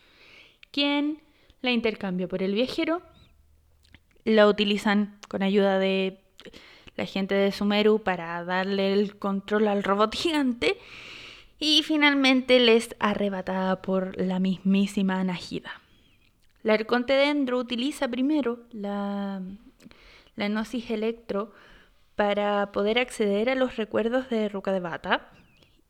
quien 0.72 1.22
la 1.62 1.72
intercambia 1.72 2.28
por 2.28 2.44
el 2.44 2.54
viajero, 2.54 3.02
la 4.24 4.48
utilizan 4.48 5.18
con 5.28 5.44
ayuda 5.44 5.80
de 5.80 6.20
la 6.96 7.06
gente 7.06 7.36
de 7.36 7.52
Sumeru 7.52 8.04
para 8.04 8.44
darle 8.44 8.94
el 8.94 9.18
control 9.18 9.68
al 9.68 9.84
robot 9.84 10.16
gigante 10.16 10.78
y 11.60 11.84
finalmente 11.84 12.60
les 12.60 12.96
arrebatada 13.00 13.82
por 13.82 14.20
la 14.20 14.40
mismísima 14.40 15.24
Nagida. 15.24 15.82
La 16.64 16.74
Arconte 16.74 17.14
Dendro 17.14 17.58
utiliza 17.58 18.08
primero 18.08 18.60
la, 18.72 19.42
la 20.36 20.48
Gnosis 20.50 20.92
Electro 20.92 21.54
para 22.16 22.72
poder 22.74 23.00
acceder 23.00 23.50
a 23.50 23.56
los 23.56 23.78
recuerdos 23.78 24.30
de 24.30 24.50
Ruka 24.50 24.74
de 24.74 24.82
Bata 24.82 25.30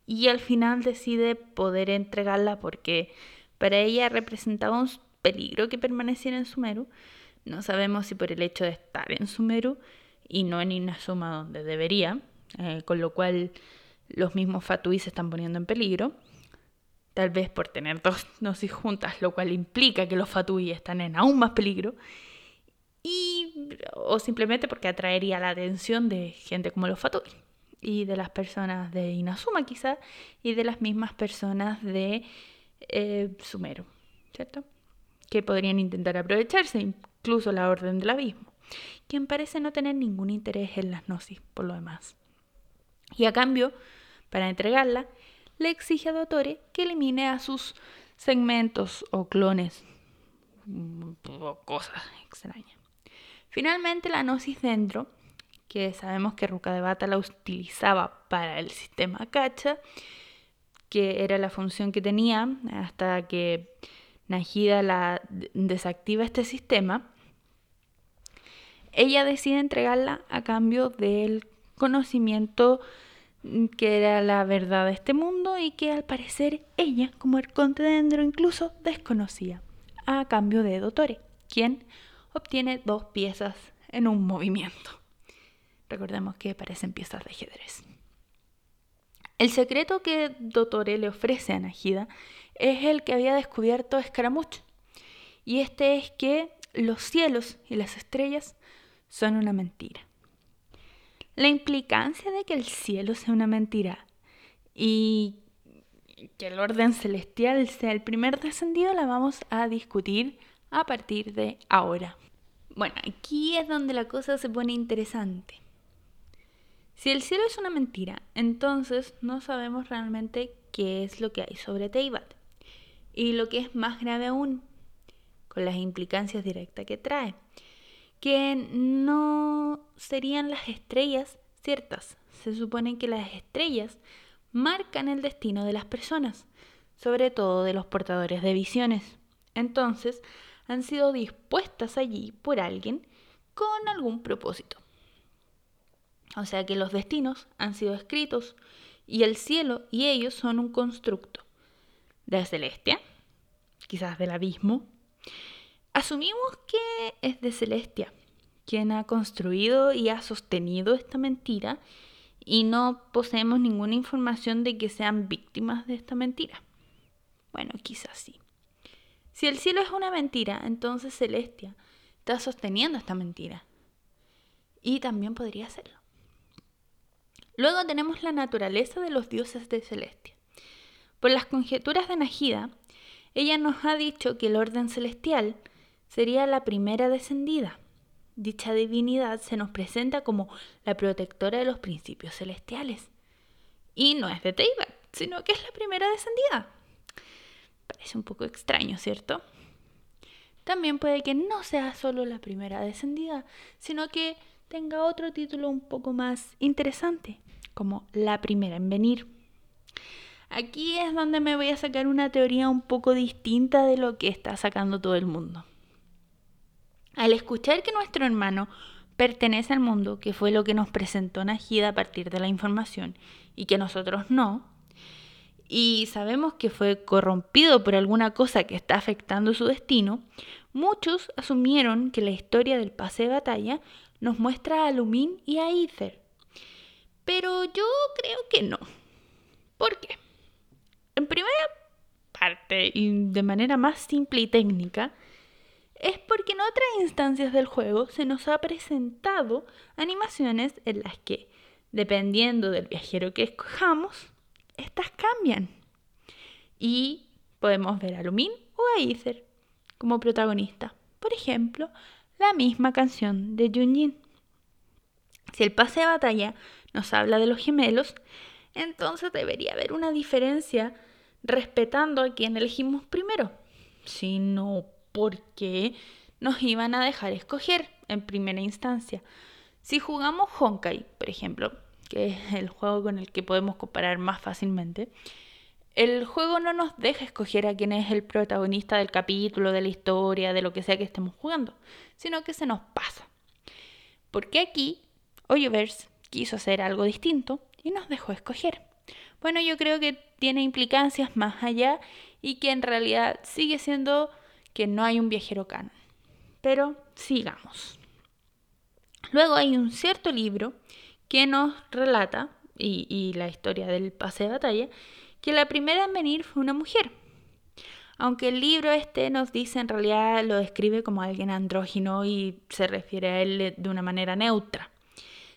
y 0.06 0.28
al 0.28 0.40
final 0.40 0.84
decide 0.84 1.36
poder 1.36 1.90
entregarla 1.90 2.60
porque 2.60 3.12
para 3.58 3.78
ella 3.78 4.10
representaba 4.10 4.80
un 4.80 4.90
peligro 5.22 5.70
que 5.70 5.78
permaneciera 5.78 6.38
en 6.38 6.46
Sumeru. 6.46 6.88
No 7.46 7.62
sabemos 7.62 8.08
si 8.08 8.16
por 8.16 8.32
el 8.32 8.42
hecho 8.42 8.64
de 8.64 8.72
estar 8.72 9.12
en 9.12 9.28
Sumeru 9.28 9.78
y 10.28 10.44
no 10.44 10.62
en 10.62 10.72
Inazuma 10.72 11.38
donde 11.38 11.64
debería, 11.64 12.20
eh, 12.58 12.82
con 12.86 13.00
lo 13.00 13.14
cual 13.14 13.52
los 14.08 14.36
mismos 14.36 14.64
Fatui 14.64 15.00
se 15.00 15.10
están 15.10 15.30
poniendo 15.30 15.58
en 15.58 15.66
peligro. 15.66 16.14
Tal 17.14 17.32
vez 17.32 17.50
por 17.50 17.68
tener 17.68 18.02
dos 18.02 18.28
gnosis 18.40 18.72
juntas, 18.72 19.22
lo 19.22 19.34
cual 19.34 19.52
implica 19.52 20.08
que 20.08 20.16
los 20.16 20.30
Fatui 20.30 20.72
están 20.72 21.02
en 21.02 21.16
aún 21.16 21.40
más 21.40 21.52
peligro 21.52 21.96
y, 23.04 23.70
o 23.94 24.20
simplemente 24.20 24.68
porque 24.68 24.88
atraería 24.88 25.40
la 25.40 25.50
atención 25.50 26.10
de 26.10 26.32
gente 26.32 26.72
como 26.72 26.88
los 26.88 27.00
Fatui 27.00 27.32
y 27.82 28.06
de 28.06 28.18
las 28.18 28.30
personas 28.30 28.92
de 28.92 29.12
Inazuma 29.12 29.66
quizá 29.66 29.98
y 30.44 30.54
de 30.54 30.64
las 30.64 30.82
mismas 30.82 31.14
personas 31.14 31.82
de 31.84 32.26
eh, 32.90 33.30
Sumeru, 33.40 33.86
¿cierto? 34.34 34.64
Que 35.30 35.44
podrían 35.44 35.80
intentar 35.80 36.18
aprovecharse, 36.18 36.80
incluso 36.80 37.52
la 37.52 37.70
Orden 37.70 38.00
del 38.00 38.10
Abismo, 38.10 38.54
quien 39.08 39.28
parece 39.28 39.60
no 39.60 39.72
tener 39.72 39.96
ningún 39.96 40.30
interés 40.30 40.78
en 40.78 40.92
las 40.92 41.08
Gnosis 41.08 41.42
por 41.54 41.66
lo 41.66 41.74
demás. 41.74 42.16
Y 43.16 43.26
a 43.26 43.34
cambio, 43.34 43.74
para 44.30 44.50
entregarla, 44.50 45.08
le 45.58 45.70
exige 45.70 46.10
a 46.10 46.14
Dottore 46.14 46.62
que 46.74 46.84
elimine 46.84 47.28
a 47.28 47.40
sus 47.40 47.76
segmentos 48.16 49.06
o 49.12 49.30
clones 49.30 49.84
mm, 50.66 51.12
o 51.28 51.60
cosas 51.66 52.02
extrañas. 52.26 52.78
Finalmente, 53.50 54.10
la 54.10 54.24
gnosis 54.24 54.62
dentro, 54.62 55.08
que 55.68 55.94
sabemos 55.94 56.34
que 56.34 56.48
Ruka 56.48 56.72
de 56.74 56.82
Bata 56.82 57.08
la 57.08 57.18
utilizaba 57.18 58.28
para 58.30 58.60
el 58.60 58.70
sistema 58.70 59.26
Cacha, 59.30 59.80
que 60.90 61.24
era 61.24 61.38
la 61.38 61.50
función 61.50 61.92
que 61.92 62.02
tenía 62.02 62.48
hasta 62.72 63.28
que 63.28 63.76
Najida 64.30 64.82
la 64.84 65.22
desactiva 65.54 66.24
este 66.24 66.46
sistema, 66.46 67.12
ella 68.92 69.26
decide 69.26 69.60
entregarla 69.60 70.22
a 70.30 70.44
cambio 70.44 70.90
del 70.90 71.48
conocimiento 71.76 72.80
que 73.78 73.98
era 73.98 74.22
la 74.22 74.44
verdad 74.44 74.86
de 74.86 74.92
este 74.92 75.14
mundo 75.14 75.58
y 75.58 75.72
que 75.72 75.92
al 75.92 76.04
parecer 76.04 76.66
ella, 76.78 77.12
como 77.18 77.38
el 77.38 77.52
conte 77.52 77.84
dentro, 77.84 78.22
incluso 78.22 78.74
desconocía, 78.84 79.62
a 80.06 80.26
cambio 80.26 80.64
de 80.64 80.80
Dotore, 80.80 81.20
quien 81.48 81.86
obtiene 82.34 82.82
dos 82.84 83.06
piezas 83.06 83.56
en 83.88 84.08
un 84.08 84.26
movimiento. 84.26 84.92
Recordemos 85.90 86.36
que 86.36 86.54
parecen 86.54 86.94
piezas 86.94 87.24
de 87.24 87.32
ajedrez. 87.32 87.84
El 89.40 89.50
secreto 89.50 90.02
que 90.02 90.36
Dottore 90.40 90.98
le 90.98 91.08
ofrece 91.08 91.54
a 91.54 91.60
Najida 91.60 92.10
es 92.60 92.84
el 92.86 93.04
que 93.04 93.14
había 93.14 93.34
descubierto 93.34 93.98
Escaramucho. 93.98 94.62
Y 95.46 95.62
este 95.62 95.96
es 95.96 96.12
que 96.12 96.52
los 96.74 97.02
cielos 97.02 97.58
y 97.68 97.76
las 97.76 97.98
estrellas 97.98 98.56
son 99.08 99.36
una 99.36 99.54
mentira. 99.54 100.02
La 101.36 101.48
implicancia 101.48 102.32
de 102.32 102.44
que 102.44 102.54
el 102.54 102.66
cielo 102.66 103.16
sea 103.16 103.34
una 103.34 103.48
mentira 103.48 104.06
y 104.76 105.38
que 106.38 106.48
el 106.48 106.60
orden 106.60 106.94
celestial 106.94 107.68
sea 107.70 107.92
el 107.92 108.02
primer 108.02 108.40
descendido 108.40 108.94
la 108.94 109.06
vamos 109.06 109.40
a 109.50 109.68
discutir 109.68 110.38
a 110.70 110.86
partir 110.86 111.34
de 111.34 111.58
ahora. 111.70 112.18
Bueno, 112.76 112.96
aquí 113.08 113.58
es 113.58 113.68
donde 113.68 113.94
la 113.94 114.08
cosa 114.08 114.38
se 114.38 114.50
pone 114.50 114.74
interesante. 114.74 115.56
Si 116.96 117.10
el 117.10 117.22
cielo 117.22 117.44
es 117.48 117.58
una 117.58 117.70
mentira, 117.70 118.22
entonces 118.36 119.16
no 119.22 119.40
sabemos 119.40 119.90
realmente 119.90 120.54
qué 120.72 121.04
es 121.04 121.22
lo 121.22 121.32
que 121.32 121.42
hay 121.42 121.56
sobre 121.56 121.90
Teibat. 121.90 122.39
Y 123.14 123.34
lo 123.34 123.50
que 123.50 123.60
es 123.60 123.76
más 123.76 124.00
grave 124.00 124.28
aún, 124.28 124.62
con 125.48 125.66
las 125.66 125.76
implicancias 125.76 126.44
directas 126.44 126.86
que 126.86 126.98
trae, 126.98 127.36
que 128.20 128.56
no 128.56 129.80
serían 129.96 130.50
las 130.50 130.68
estrellas 130.70 131.38
ciertas. 131.62 132.18
Se 132.44 132.56
supone 132.56 132.98
que 132.98 133.08
las 133.08 133.34
estrellas 133.34 133.98
marcan 134.52 135.08
el 135.08 135.22
destino 135.22 135.66
de 135.66 135.74
las 135.74 135.86
personas, 135.86 136.46
sobre 136.96 137.32
todo 137.32 137.64
de 137.64 137.74
los 137.74 137.86
portadores 137.86 138.42
de 138.42 138.54
visiones. 138.54 139.18
Entonces, 139.56 140.22
han 140.68 140.84
sido 140.84 141.12
dispuestas 141.12 141.98
allí 141.98 142.32
por 142.32 142.60
alguien 142.60 143.08
con 143.54 143.88
algún 143.88 144.22
propósito. 144.22 144.78
O 146.38 146.46
sea 146.46 146.66
que 146.66 146.76
los 146.76 146.92
destinos 146.92 147.48
han 147.58 147.74
sido 147.74 147.94
escritos 147.96 148.56
y 149.08 149.24
el 149.24 149.36
cielo 149.36 149.82
y 149.90 150.06
ellos 150.08 150.36
son 150.36 150.60
un 150.60 150.72
constructo 150.72 151.44
de 152.30 152.46
Celestia, 152.46 153.00
quizás 153.88 154.18
del 154.20 154.32
abismo. 154.32 154.86
Asumimos 155.94 156.58
que 156.68 157.16
es 157.22 157.42
de 157.42 157.52
Celestia 157.52 158.14
quien 158.66 158.92
ha 158.92 159.06
construido 159.06 159.94
y 159.94 160.10
ha 160.10 160.22
sostenido 160.22 160.94
esta 160.94 161.18
mentira 161.18 161.80
y 162.46 162.64
no 162.66 163.02
poseemos 163.12 163.60
ninguna 163.60 163.96
información 163.96 164.64
de 164.64 164.78
que 164.78 164.90
sean 164.90 165.28
víctimas 165.28 165.88
de 165.88 165.96
esta 165.96 166.14
mentira. 166.14 166.62
Bueno, 167.52 167.72
quizás 167.82 168.16
sí. 168.16 168.40
Si 169.34 169.48
el 169.48 169.58
cielo 169.58 169.82
es 169.82 169.90
una 169.90 170.12
mentira, 170.12 170.62
entonces 170.64 171.16
Celestia 171.18 171.76
está 172.20 172.40
sosteniendo 172.40 173.00
esta 173.00 173.16
mentira. 173.16 173.66
Y 174.84 175.00
también 175.00 175.34
podría 175.34 175.68
serlo. 175.70 175.98
Luego 177.58 177.86
tenemos 177.88 178.22
la 178.22 178.32
naturaleza 178.32 179.02
de 179.02 179.10
los 179.10 179.30
dioses 179.30 179.68
de 179.68 179.82
Celestia. 179.82 180.36
Por 181.20 181.32
las 181.32 181.46
conjeturas 181.46 182.08
de 182.08 182.16
Najida, 182.16 182.70
ella 183.36 183.58
nos 183.58 183.84
ha 183.86 183.96
dicho 183.96 184.38
que 184.38 184.48
el 184.48 184.56
orden 184.56 184.90
celestial 184.90 185.56
sería 186.08 186.48
la 186.48 186.64
primera 186.64 187.10
descendida. 187.10 187.80
Dicha 188.36 188.74
divinidad 188.74 189.42
se 189.42 189.58
nos 189.58 189.70
presenta 189.70 190.22
como 190.22 190.48
la 190.86 190.96
protectora 190.96 191.60
de 191.60 191.66
los 191.66 191.80
principios 191.80 192.36
celestiales. 192.36 193.10
Y 193.96 194.16
no 194.16 194.30
es 194.30 194.42
de 194.44 194.54
Teibat, 194.54 194.90
sino 195.12 195.44
que 195.44 195.52
es 195.52 195.64
la 195.64 195.72
primera 195.72 196.10
descendida. 196.10 196.70
Parece 197.86 198.18
un 198.18 198.24
poco 198.24 198.46
extraño, 198.46 198.98
¿cierto? 198.98 199.42
También 200.64 201.00
puede 201.00 201.22
que 201.22 201.34
no 201.34 201.64
sea 201.64 201.94
solo 201.96 202.26
la 202.26 202.40
primera 202.40 202.80
descendida, 202.82 203.44
sino 203.80 204.08
que 204.08 204.38
tenga 204.70 205.04
otro 205.04 205.34
título 205.34 205.68
un 205.68 205.82
poco 205.82 206.14
más 206.14 206.56
interesante, 206.60 207.40
como 207.74 208.08
la 208.14 208.40
primera 208.40 208.78
en 208.78 208.90
venir. 208.90 209.28
Aquí 210.50 210.98
es 210.98 211.14
donde 211.14 211.40
me 211.40 211.56
voy 211.56 211.70
a 211.70 211.78
sacar 211.78 212.08
una 212.08 212.32
teoría 212.32 212.70
un 212.70 212.82
poco 212.82 213.14
distinta 213.14 213.86
de 213.86 213.98
lo 213.98 214.18
que 214.18 214.28
está 214.28 214.58
sacando 214.58 215.00
todo 215.00 215.16
el 215.16 215.26
mundo. 215.26 215.64
Al 217.16 217.34
escuchar 217.34 217.84
que 217.84 217.92
nuestro 217.92 218.26
hermano 218.26 218.68
pertenece 219.16 219.74
al 219.74 219.80
mundo, 219.80 220.20
que 220.20 220.34
fue 220.34 220.52
lo 220.52 220.64
que 220.64 220.74
nos 220.74 220.90
presentó 220.90 221.44
Najida 221.44 221.90
a 221.90 221.94
partir 221.94 222.30
de 222.30 222.40
la 222.40 222.48
información, 222.48 223.16
y 223.56 223.66
que 223.66 223.78
nosotros 223.78 224.26
no, 224.30 224.66
y 225.68 226.08
sabemos 226.12 226.54
que 226.54 226.72
fue 226.72 227.04
corrompido 227.04 227.84
por 227.84 227.96
alguna 227.96 228.32
cosa 228.32 228.64
que 228.64 228.76
está 228.76 228.96
afectando 228.96 229.54
su 229.54 229.66
destino, 229.66 230.24
muchos 230.74 231.32
asumieron 231.38 232.10
que 232.10 232.22
la 232.22 232.32
historia 232.32 232.80
del 232.80 232.92
pase 232.92 233.24
de 233.24 233.30
batalla 233.30 233.82
nos 234.20 234.40
muestra 234.40 234.88
a 234.88 234.92
Lumin 234.92 235.42
y 235.46 235.58
a 235.58 235.70
Ether. 235.70 236.20
Pero 237.24 237.66
yo 237.66 237.86
creo 238.22 238.40
que 238.50 238.64
no. 238.64 238.80
¿Por 239.78 240.00
qué? 240.00 240.18
En 241.20 241.28
primera 241.28 241.52
parte, 242.32 242.92
y 242.94 243.12
de 243.12 243.44
manera 243.44 243.76
más 243.76 244.00
simple 244.00 244.40
y 244.40 244.48
técnica, 244.48 245.12
es 245.96 246.18
porque 246.18 246.54
en 246.54 246.62
otras 246.62 246.88
instancias 247.02 247.52
del 247.52 247.66
juego 247.66 248.08
se 248.08 248.24
nos 248.24 248.48
ha 248.48 248.58
presentado 248.60 249.66
animaciones 249.98 250.80
en 250.86 251.02
las 251.02 251.18
que, 251.18 251.50
dependiendo 251.92 252.72
del 252.72 252.88
viajero 252.88 253.34
que 253.34 253.44
escojamos, 253.44 254.28
estas 254.78 255.12
cambian. 255.12 255.68
Y 256.80 257.26
podemos 257.60 258.00
ver 258.00 258.16
a 258.16 258.24
Lumin 258.24 258.54
o 258.78 258.82
a 258.98 259.04
Ether 259.04 259.44
como 259.98 260.22
protagonista. 260.22 260.96
Por 261.20 261.34
ejemplo, 261.34 261.90
la 262.38 262.54
misma 262.54 262.94
canción 262.94 263.58
de 263.58 263.70
Junjin. 263.76 264.18
Si 265.52 265.64
el 265.64 265.74
pase 265.74 266.00
de 266.00 266.06
batalla 266.06 266.56
nos 266.94 267.14
habla 267.14 267.40
de 267.40 267.46
los 267.46 267.58
gemelos, 267.58 268.16
entonces 268.74 269.34
debería 269.34 269.74
haber 269.74 269.92
una 269.92 270.12
diferencia 270.12 270.96
respetando 271.44 272.22
a 272.22 272.34
quien 272.34 272.58
elegimos 272.58 273.04
primero. 273.06 273.52
Si 274.06 274.40
no, 274.40 274.86
¿por 275.12 275.40
qué 275.56 275.96
nos 276.40 276.62
iban 276.62 276.96
a 276.96 277.04
dejar 277.04 277.34
escoger 277.34 277.90
en 278.08 278.22
primera 278.22 278.62
instancia? 278.62 279.22
Si 279.82 280.00
jugamos 280.00 280.50
Honkai, 280.60 281.06
por 281.18 281.30
ejemplo, 281.30 281.72
que 282.10 282.28
es 282.28 282.54
el 282.54 282.70
juego 282.70 283.04
con 283.04 283.20
el 283.20 283.32
que 283.32 283.44
podemos 283.44 283.76
comparar 283.76 284.18
más 284.18 284.42
fácilmente, 284.42 285.10
el 285.96 286.26
juego 286.26 286.60
no 286.60 286.74
nos 286.74 286.96
deja 286.98 287.26
escoger 287.26 287.68
a 287.68 287.76
quién 287.76 287.92
es 287.92 288.12
el 288.12 288.24
protagonista 288.24 288.98
del 288.98 289.12
capítulo, 289.12 289.72
de 289.72 289.82
la 289.82 289.88
historia, 289.88 290.54
de 290.54 290.62
lo 290.62 290.72
que 290.74 290.84
sea 290.84 290.98
que 290.98 291.04
estemos 291.04 291.34
jugando, 291.36 291.74
sino 292.16 292.44
que 292.44 292.54
se 292.54 292.66
nos 292.66 292.80
pasa. 292.94 293.28
Porque 294.32 294.60
aquí 294.60 295.02
Oyverse 295.48 296.08
quiso 296.30 296.58
hacer 296.58 296.82
algo 296.82 297.04
distinto 297.04 297.60
y 297.84 297.92
nos 297.92 298.08
dejó 298.08 298.32
escoger. 298.32 298.89
Bueno, 299.42 299.62
yo 299.62 299.78
creo 299.78 300.00
que 300.00 300.14
tiene 300.40 300.62
implicancias 300.62 301.36
más 301.36 301.64
allá 301.64 302.00
y 302.42 302.56
que 302.56 302.72
en 302.72 302.82
realidad 302.82 303.40
sigue 303.44 303.80
siendo 303.80 304.30
que 304.74 304.88
no 304.88 305.04
hay 305.04 305.20
un 305.20 305.30
viajero 305.30 305.68
canon. 305.68 305.92
Pero 306.62 306.96
sigamos. 307.16 308.00
Luego 309.32 309.56
hay 309.56 309.78
un 309.78 309.92
cierto 309.92 310.32
libro 310.32 310.74
que 311.28 311.46
nos 311.46 311.74
relata, 311.92 312.50
y, 312.82 313.34
la 313.36 313.50
historia 313.50 313.88
del 313.88 314.12
pase 314.12 314.46
de 314.46 314.50
batalla, 314.52 314.88
que 315.42 315.52
la 315.52 315.68
primera 315.68 316.06
en 316.06 316.14
venir 316.14 316.44
fue 316.44 316.62
una 316.62 316.74
mujer. 316.74 317.12
Aunque 318.18 318.50
el 318.50 318.60
libro 318.60 318.92
este 318.92 319.30
nos 319.30 319.52
dice 319.52 319.80
en 319.80 319.88
realidad 319.88 320.44
lo 320.44 320.56
describe 320.56 321.04
como 321.04 321.22
alguien 321.22 321.50
andrógino 321.50 322.26
y 322.26 322.60
se 322.70 322.88
refiere 322.88 323.30
a 323.30 323.42
él 323.42 323.74
de 323.78 323.90
una 323.90 324.02
manera 324.02 324.36
neutra. 324.36 324.90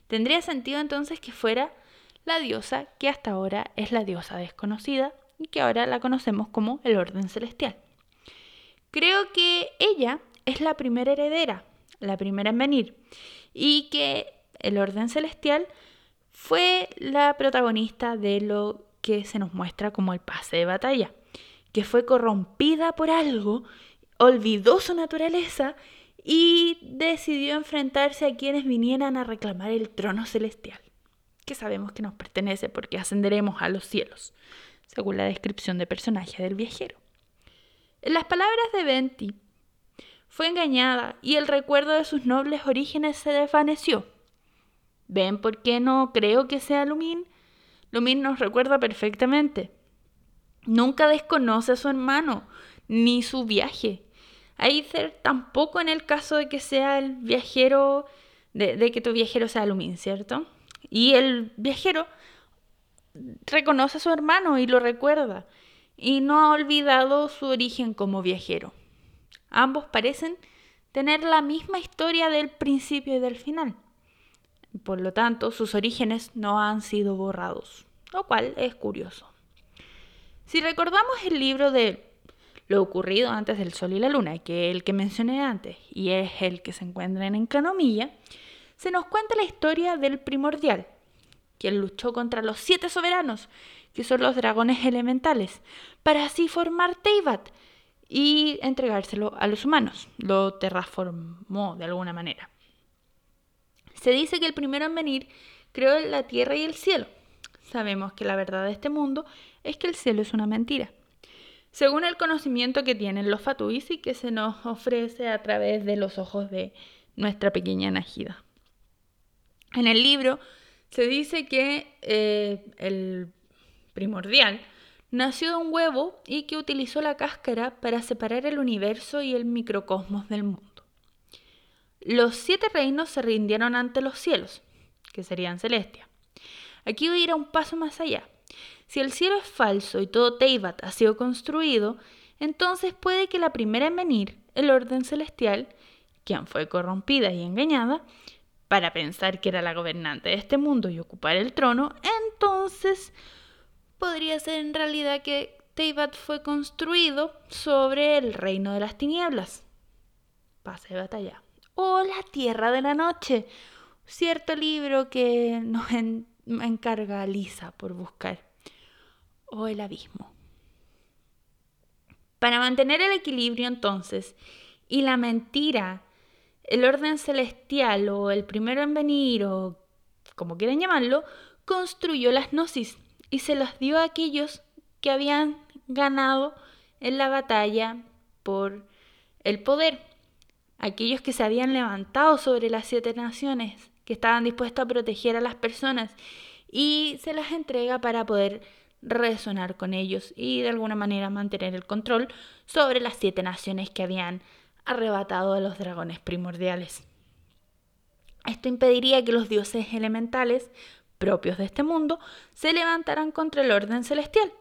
Tendría 0.07 0.43
sentido 0.43 0.81
entonces 0.81 1.19
que 1.21 1.33
fuera 1.33 1.73
la 2.25 2.39
diosa 2.39 2.87
que 2.99 3.09
hasta 3.09 3.33
ahora 3.33 3.71
es 3.77 3.93
la 3.93 4.05
diosa 4.05 4.37
desconocida 4.37 5.13
y 5.39 5.49
que 5.49 5.61
ahora 5.61 5.87
la 5.87 6.01
conocemos 6.01 6.49
como 6.49 6.81
el 6.85 6.97
orden 6.97 7.29
celestial. 7.29 7.77
Creo 8.91 9.33
que 9.33 9.71
ella 9.79 10.21
es 10.45 10.61
la 10.61 10.77
primera 10.77 11.13
heredera, 11.13 11.65
la 11.99 12.17
primera 12.17 12.51
en 12.51 12.59
venir, 12.59 12.97
y 13.55 13.89
que 13.91 14.33
el 14.59 14.79
orden 14.79 15.09
celestial 15.09 15.67
fue 16.31 16.89
la 16.97 17.37
protagonista 17.37 18.17
de 18.17 18.41
lo 18.41 18.85
que 19.01 19.25
se 19.25 19.39
nos 19.39 19.53
muestra 19.55 19.93
como 19.93 20.13
el 20.13 20.21
pase 20.21 20.59
de 20.59 20.65
batalla, 20.65 21.13
que 21.73 21.85
fue 21.85 22.05
corrompida 22.05 22.93
por 22.93 23.11
algo, 23.11 23.65
olvidó 24.19 24.81
su 24.81 24.95
naturaleza 24.95 25.75
y 26.25 26.79
decidió 26.83 27.55
enfrentarse 27.55 28.27
a 28.27 28.37
quienes 28.37 28.65
vinieran 28.65 29.17
a 29.17 29.25
reclamar 29.25 29.71
el 29.71 29.91
trono 29.91 30.27
celestial, 30.27 30.81
que 31.45 31.55
sabemos 31.55 31.93
que 31.93 32.03
nos 32.03 32.15
pertenece 32.15 32.69
porque 32.69 32.99
ascenderemos 32.99 33.63
a 33.63 33.69
los 33.69 33.85
cielos, 33.85 34.35
según 34.87 35.17
la 35.17 35.25
descripción 35.25 35.79
de 35.79 35.87
personaje 35.87 36.43
del 36.43 36.55
viajero. 36.55 36.97
En 38.03 38.15
las 38.15 38.25
palabras 38.25 38.67
de 38.73 38.85
Venti, 38.85 39.35
fue 40.29 40.49
engañada 40.49 41.17
y 41.21 41.37
el 41.37 41.47
recuerdo 41.47 41.93
de 41.93 42.05
sus 42.05 42.25
nobles 42.25 42.67
orígenes 42.67 43.17
se 43.19 43.31
desvaneció. 43.31 44.07
¿Ven 45.07 45.41
por 45.41 45.63
qué 45.63 45.79
no 45.79 46.13
creo 46.15 46.49
que 46.49 46.59
sea 46.59 46.87
Lumin? 46.87 47.27
Lumin 47.91 48.23
nos 48.23 48.39
recuerda 48.39 48.81
perfectamente. 48.81 49.71
Nunca 50.65 51.07
desconoce 51.07 51.73
a 51.73 51.77
su 51.77 51.89
hermano, 51.89 52.49
ni 52.89 53.23
su 53.23 53.45
viaje. 53.45 54.03
Aether 54.57 55.19
tampoco 55.23 55.81
en 55.81 55.89
el 55.89 56.07
caso 56.07 56.37
de 56.37 56.49
que 56.49 56.61
sea 56.61 56.99
el 56.99 57.17
viajero, 57.17 58.07
de, 58.55 58.77
de, 58.77 58.91
que 58.91 59.01
tu 59.01 59.13
viajero 59.13 59.49
sea 59.49 59.67
Lumin, 59.67 59.99
¿cierto? 59.99 60.47
Y 60.95 61.15
el 61.15 61.55
viajero 61.57 62.07
reconoce 63.47 63.97
a 63.97 64.01
su 64.01 64.11
hermano 64.11 64.59
y 64.59 64.67
lo 64.67 64.79
recuerda, 64.79 65.47
y 65.97 66.21
no 66.21 66.39
ha 66.39 66.51
olvidado 66.51 67.31
su 67.31 67.47
origen 67.47 67.95
como 67.95 68.21
viajero. 68.21 68.75
Ambos 69.49 69.87
parecen 69.87 70.37
tener 70.93 71.25
la 71.25 71.41
misma 71.41 71.79
historia 71.79 72.29
del 72.29 72.51
principio 72.51 73.17
y 73.17 73.21
del 73.21 73.37
final. 73.37 73.75
Por 74.85 75.01
lo 75.01 75.15
tanto, 75.15 75.51
sus 75.51 75.75
orígenes 75.75 76.33
no 76.37 76.61
han 76.61 76.83
sido 76.83 77.17
borrados, 77.17 77.87
lo 78.13 78.25
cual 78.25 78.53
es 78.59 78.75
curioso. 78.75 79.27
Si 80.45 80.61
recordamos 80.61 81.25
el 81.25 81.39
libro 81.39 81.71
de 81.71 82.13
lo 82.69 82.83
ocurrido 82.83 83.31
antes 83.31 83.57
del 83.57 83.73
Sol 83.73 83.95
y 83.95 83.99
la 83.99 84.11
Luna, 84.11 84.41
que 84.41 84.69
es 84.69 84.77
el 84.77 84.85
que 84.85 84.93
mencioné 84.93 85.43
antes 85.43 85.79
y 85.91 86.11
es 86.11 86.33
el 86.43 86.61
que 86.61 86.75
se 86.75 86.85
encuentra 86.85 87.27
en 87.27 87.35
Encanomilla, 87.35 88.11
se 88.77 88.91
nos 88.91 89.07
cuenta 89.07 89.37
la 89.37 89.45
historia 89.45 89.97
del 89.97 90.19
primordial, 90.19 90.87
quien 91.59 91.81
luchó 91.81 92.13
contra 92.13 92.43
los 92.43 92.59
siete 92.59 92.89
soberanos, 92.89 93.49
que 93.95 94.05
son 94.05 94.21
los 94.21 94.37
dragones 94.37 94.85
elementales, 94.85 95.61
para 96.03 96.25
así 96.25 96.49
formar 96.49 96.97
Teyvat 96.97 97.51
y 98.09 98.59
entregárselo 98.63 99.35
a 99.39 99.47
los 99.47 99.65
humanos. 99.65 100.09
Lo 100.19 100.55
terraformó 100.55 101.77
de 101.77 101.85
alguna 101.85 102.13
manera. 102.13 102.51
Se 103.95 104.11
dice 104.11 104.41
que 104.41 104.47
el 104.47 104.55
primero 104.55 104.85
en 104.85 104.95
venir 104.95 105.29
creó 105.73 106.01
la 106.01 106.25
tierra 106.25 106.57
y 106.57 106.63
el 106.63 106.75
cielo. 106.75 107.07
Sabemos 107.71 108.13
que 108.13 108.25
la 108.25 108.37
verdad 108.37 108.67
de 108.67 108.73
este 108.73 108.91
mundo 108.91 109.25
es 109.65 109.77
que 109.77 109.87
el 109.87 109.95
cielo 109.95 110.23
es 110.23 110.35
una 110.35 110.47
mentira. 110.47 110.91
Según 111.71 112.05
el 112.05 112.17
conocimiento 112.19 112.85
que 112.85 112.95
tienen 112.95 113.31
los 113.31 113.41
fatuis 113.41 113.91
y 113.91 113.99
que 113.99 114.13
se 114.13 114.31
nos 114.31 114.67
ofrece 114.67 115.29
a 115.29 115.43
través 115.43 115.87
de 115.87 115.97
los 115.97 116.19
ojos 116.19 116.51
de 116.51 116.75
nuestra 117.17 117.51
pequeña 117.51 117.91
Najida. 117.91 118.42
En 119.75 119.87
el 119.87 120.03
libro 120.03 120.39
se 120.91 121.07
dice 121.07 121.47
que 121.47 121.97
eh, 122.03 122.65
el 122.79 123.33
primordial 123.95 124.61
nació 125.11 125.51
de 125.51 125.57
un 125.57 125.73
huevo 125.73 126.21
y 126.27 126.45
que 126.45 126.57
utilizó 126.57 127.01
la 127.01 127.17
cáscara 127.17 127.81
para 127.81 128.03
separar 128.03 128.47
el 128.47 128.59
universo 128.59 129.23
y 129.23 129.35
el 129.35 129.45
microcosmos 129.45 130.29
del 130.29 130.43
mundo. 130.43 130.85
Los 132.01 132.35
siete 132.35 132.69
reinos 132.73 133.11
se 133.11 133.23
rindieron 133.23 133.77
ante 133.77 134.01
los 134.01 134.19
cielos, 134.19 134.63
que 135.13 135.23
serían 135.23 135.61
celestia. 135.61 136.09
Aquí 136.85 137.09
voy 137.09 137.21
a 137.21 137.25
ir 137.25 137.31
a 137.31 137.37
un 137.37 137.51
paso 137.51 137.77
más 137.77 138.01
allá. 138.01 138.29
Si 138.89 139.01
el 139.01 139.13
cielo 139.13 139.37
es 139.37 139.47
falso 139.47 140.01
y 140.01 140.07
todo 140.07 140.37
Teibat 140.37 140.83
ha 140.85 140.91
sido 140.91 141.17
construido, 141.17 141.97
entonces 142.41 142.93
puede 142.93 143.29
que 143.29 143.39
la 143.39 143.53
primera 143.53 143.87
en 143.87 143.97
venir, 143.97 144.39
el 144.55 144.71
orden 144.71 145.05
celestial, 145.05 145.69
quien 146.25 146.47
fue 146.47 146.69
corrompida 146.69 147.33
y 147.33 147.43
engañada, 147.43 148.03
para 148.73 148.95
pensar 148.95 149.39
que 149.39 149.51
era 149.51 149.61
la 149.61 149.75
gobernante 149.75 150.31
de 150.31 150.37
este 150.37 150.57
mundo 150.57 150.89
y 150.89 150.99
ocupar 150.99 151.37
el 151.37 151.53
trono, 151.53 151.95
entonces 152.31 153.13
podría 153.99 154.41
ser 154.41 154.61
en 154.61 154.73
realidad 154.73 155.21
que 155.21 155.59
Teyvat 155.75 156.17
fue 156.17 156.43
construido 156.43 157.39
sobre 157.51 158.17
el 158.17 158.33
reino 158.33 158.73
de 158.73 158.81
las 158.81 158.97
tinieblas. 158.97 159.67
Pase 160.63 160.95
de 160.95 161.01
batalla. 161.01 161.43
O 161.75 162.03
la 162.03 162.23
tierra 162.31 162.71
de 162.71 162.81
la 162.81 162.95
noche. 162.95 163.47
Cierto 164.07 164.57
libro 164.57 165.11
que 165.11 165.61
nos 165.63 165.91
encarga 166.47 167.27
Lisa 167.27 167.73
por 167.73 167.93
buscar. 167.93 168.41
O 169.45 169.67
el 169.67 169.83
abismo. 169.83 170.33
Para 172.39 172.59
mantener 172.59 173.03
el 173.03 173.13
equilibrio 173.13 173.69
entonces 173.69 174.35
y 174.89 175.03
la 175.03 175.19
mentira 175.19 176.05
el 176.73 176.87
orden 176.87 177.19
celestial 177.19 178.09
o 178.09 178.31
el 178.31 178.45
primero 178.45 178.81
en 178.81 178.95
venir 178.95 179.45
o 179.45 179.77
como 180.35 180.57
quieran 180.57 180.81
llamarlo, 180.81 181.23
construyó 181.67 182.33
las 182.33 182.51
gnosis 182.51 182.97
y 183.29 183.41
se 183.41 183.55
las 183.55 183.79
dio 183.79 183.99
a 183.99 184.05
aquellos 184.05 184.63
que 185.03 185.11
habían 185.11 185.59
ganado 185.87 186.55
en 187.01 187.19
la 187.19 187.29
batalla 187.29 187.99
por 188.43 188.87
el 189.45 189.63
poder, 189.63 190.01
aquellos 190.79 191.21
que 191.21 191.35
se 191.35 191.45
habían 191.45 191.75
levantado 191.75 192.39
sobre 192.39 192.71
las 192.71 192.87
siete 192.87 193.13
naciones, 193.13 193.91
que 194.07 194.15
estaban 194.15 194.45
dispuestos 194.45 194.83
a 194.83 194.89
proteger 194.89 195.37
a 195.37 195.43
las 195.43 195.57
personas 195.57 196.15
y 196.71 197.19
se 197.23 197.35
las 197.35 197.53
entrega 197.53 198.01
para 198.01 198.25
poder 198.25 198.63
resonar 199.03 199.77
con 199.77 199.93
ellos 199.93 200.33
y 200.37 200.63
de 200.63 200.71
alguna 200.71 200.95
manera 200.95 201.29
mantener 201.29 201.75
el 201.75 201.85
control 201.85 202.29
sobre 202.65 202.99
las 202.99 203.17
siete 203.17 203.43
naciones 203.43 203.91
que 203.91 204.05
habían 204.05 204.41
arrebatado 204.85 205.55
a 205.55 205.61
los 205.61 205.79
dragones 205.79 206.19
primordiales. 206.19 207.05
Esto 208.47 208.69
impediría 208.69 209.25
que 209.25 209.33
los 209.33 209.49
dioses 209.49 209.93
elementales 209.93 210.71
propios 211.19 211.59
de 211.59 211.65
este 211.65 211.85
mundo 211.85 212.19
se 212.53 212.73
levantaran 212.73 213.31
contra 213.31 213.63
el 213.63 213.71
orden 213.71 214.03
celestial, 214.03 214.53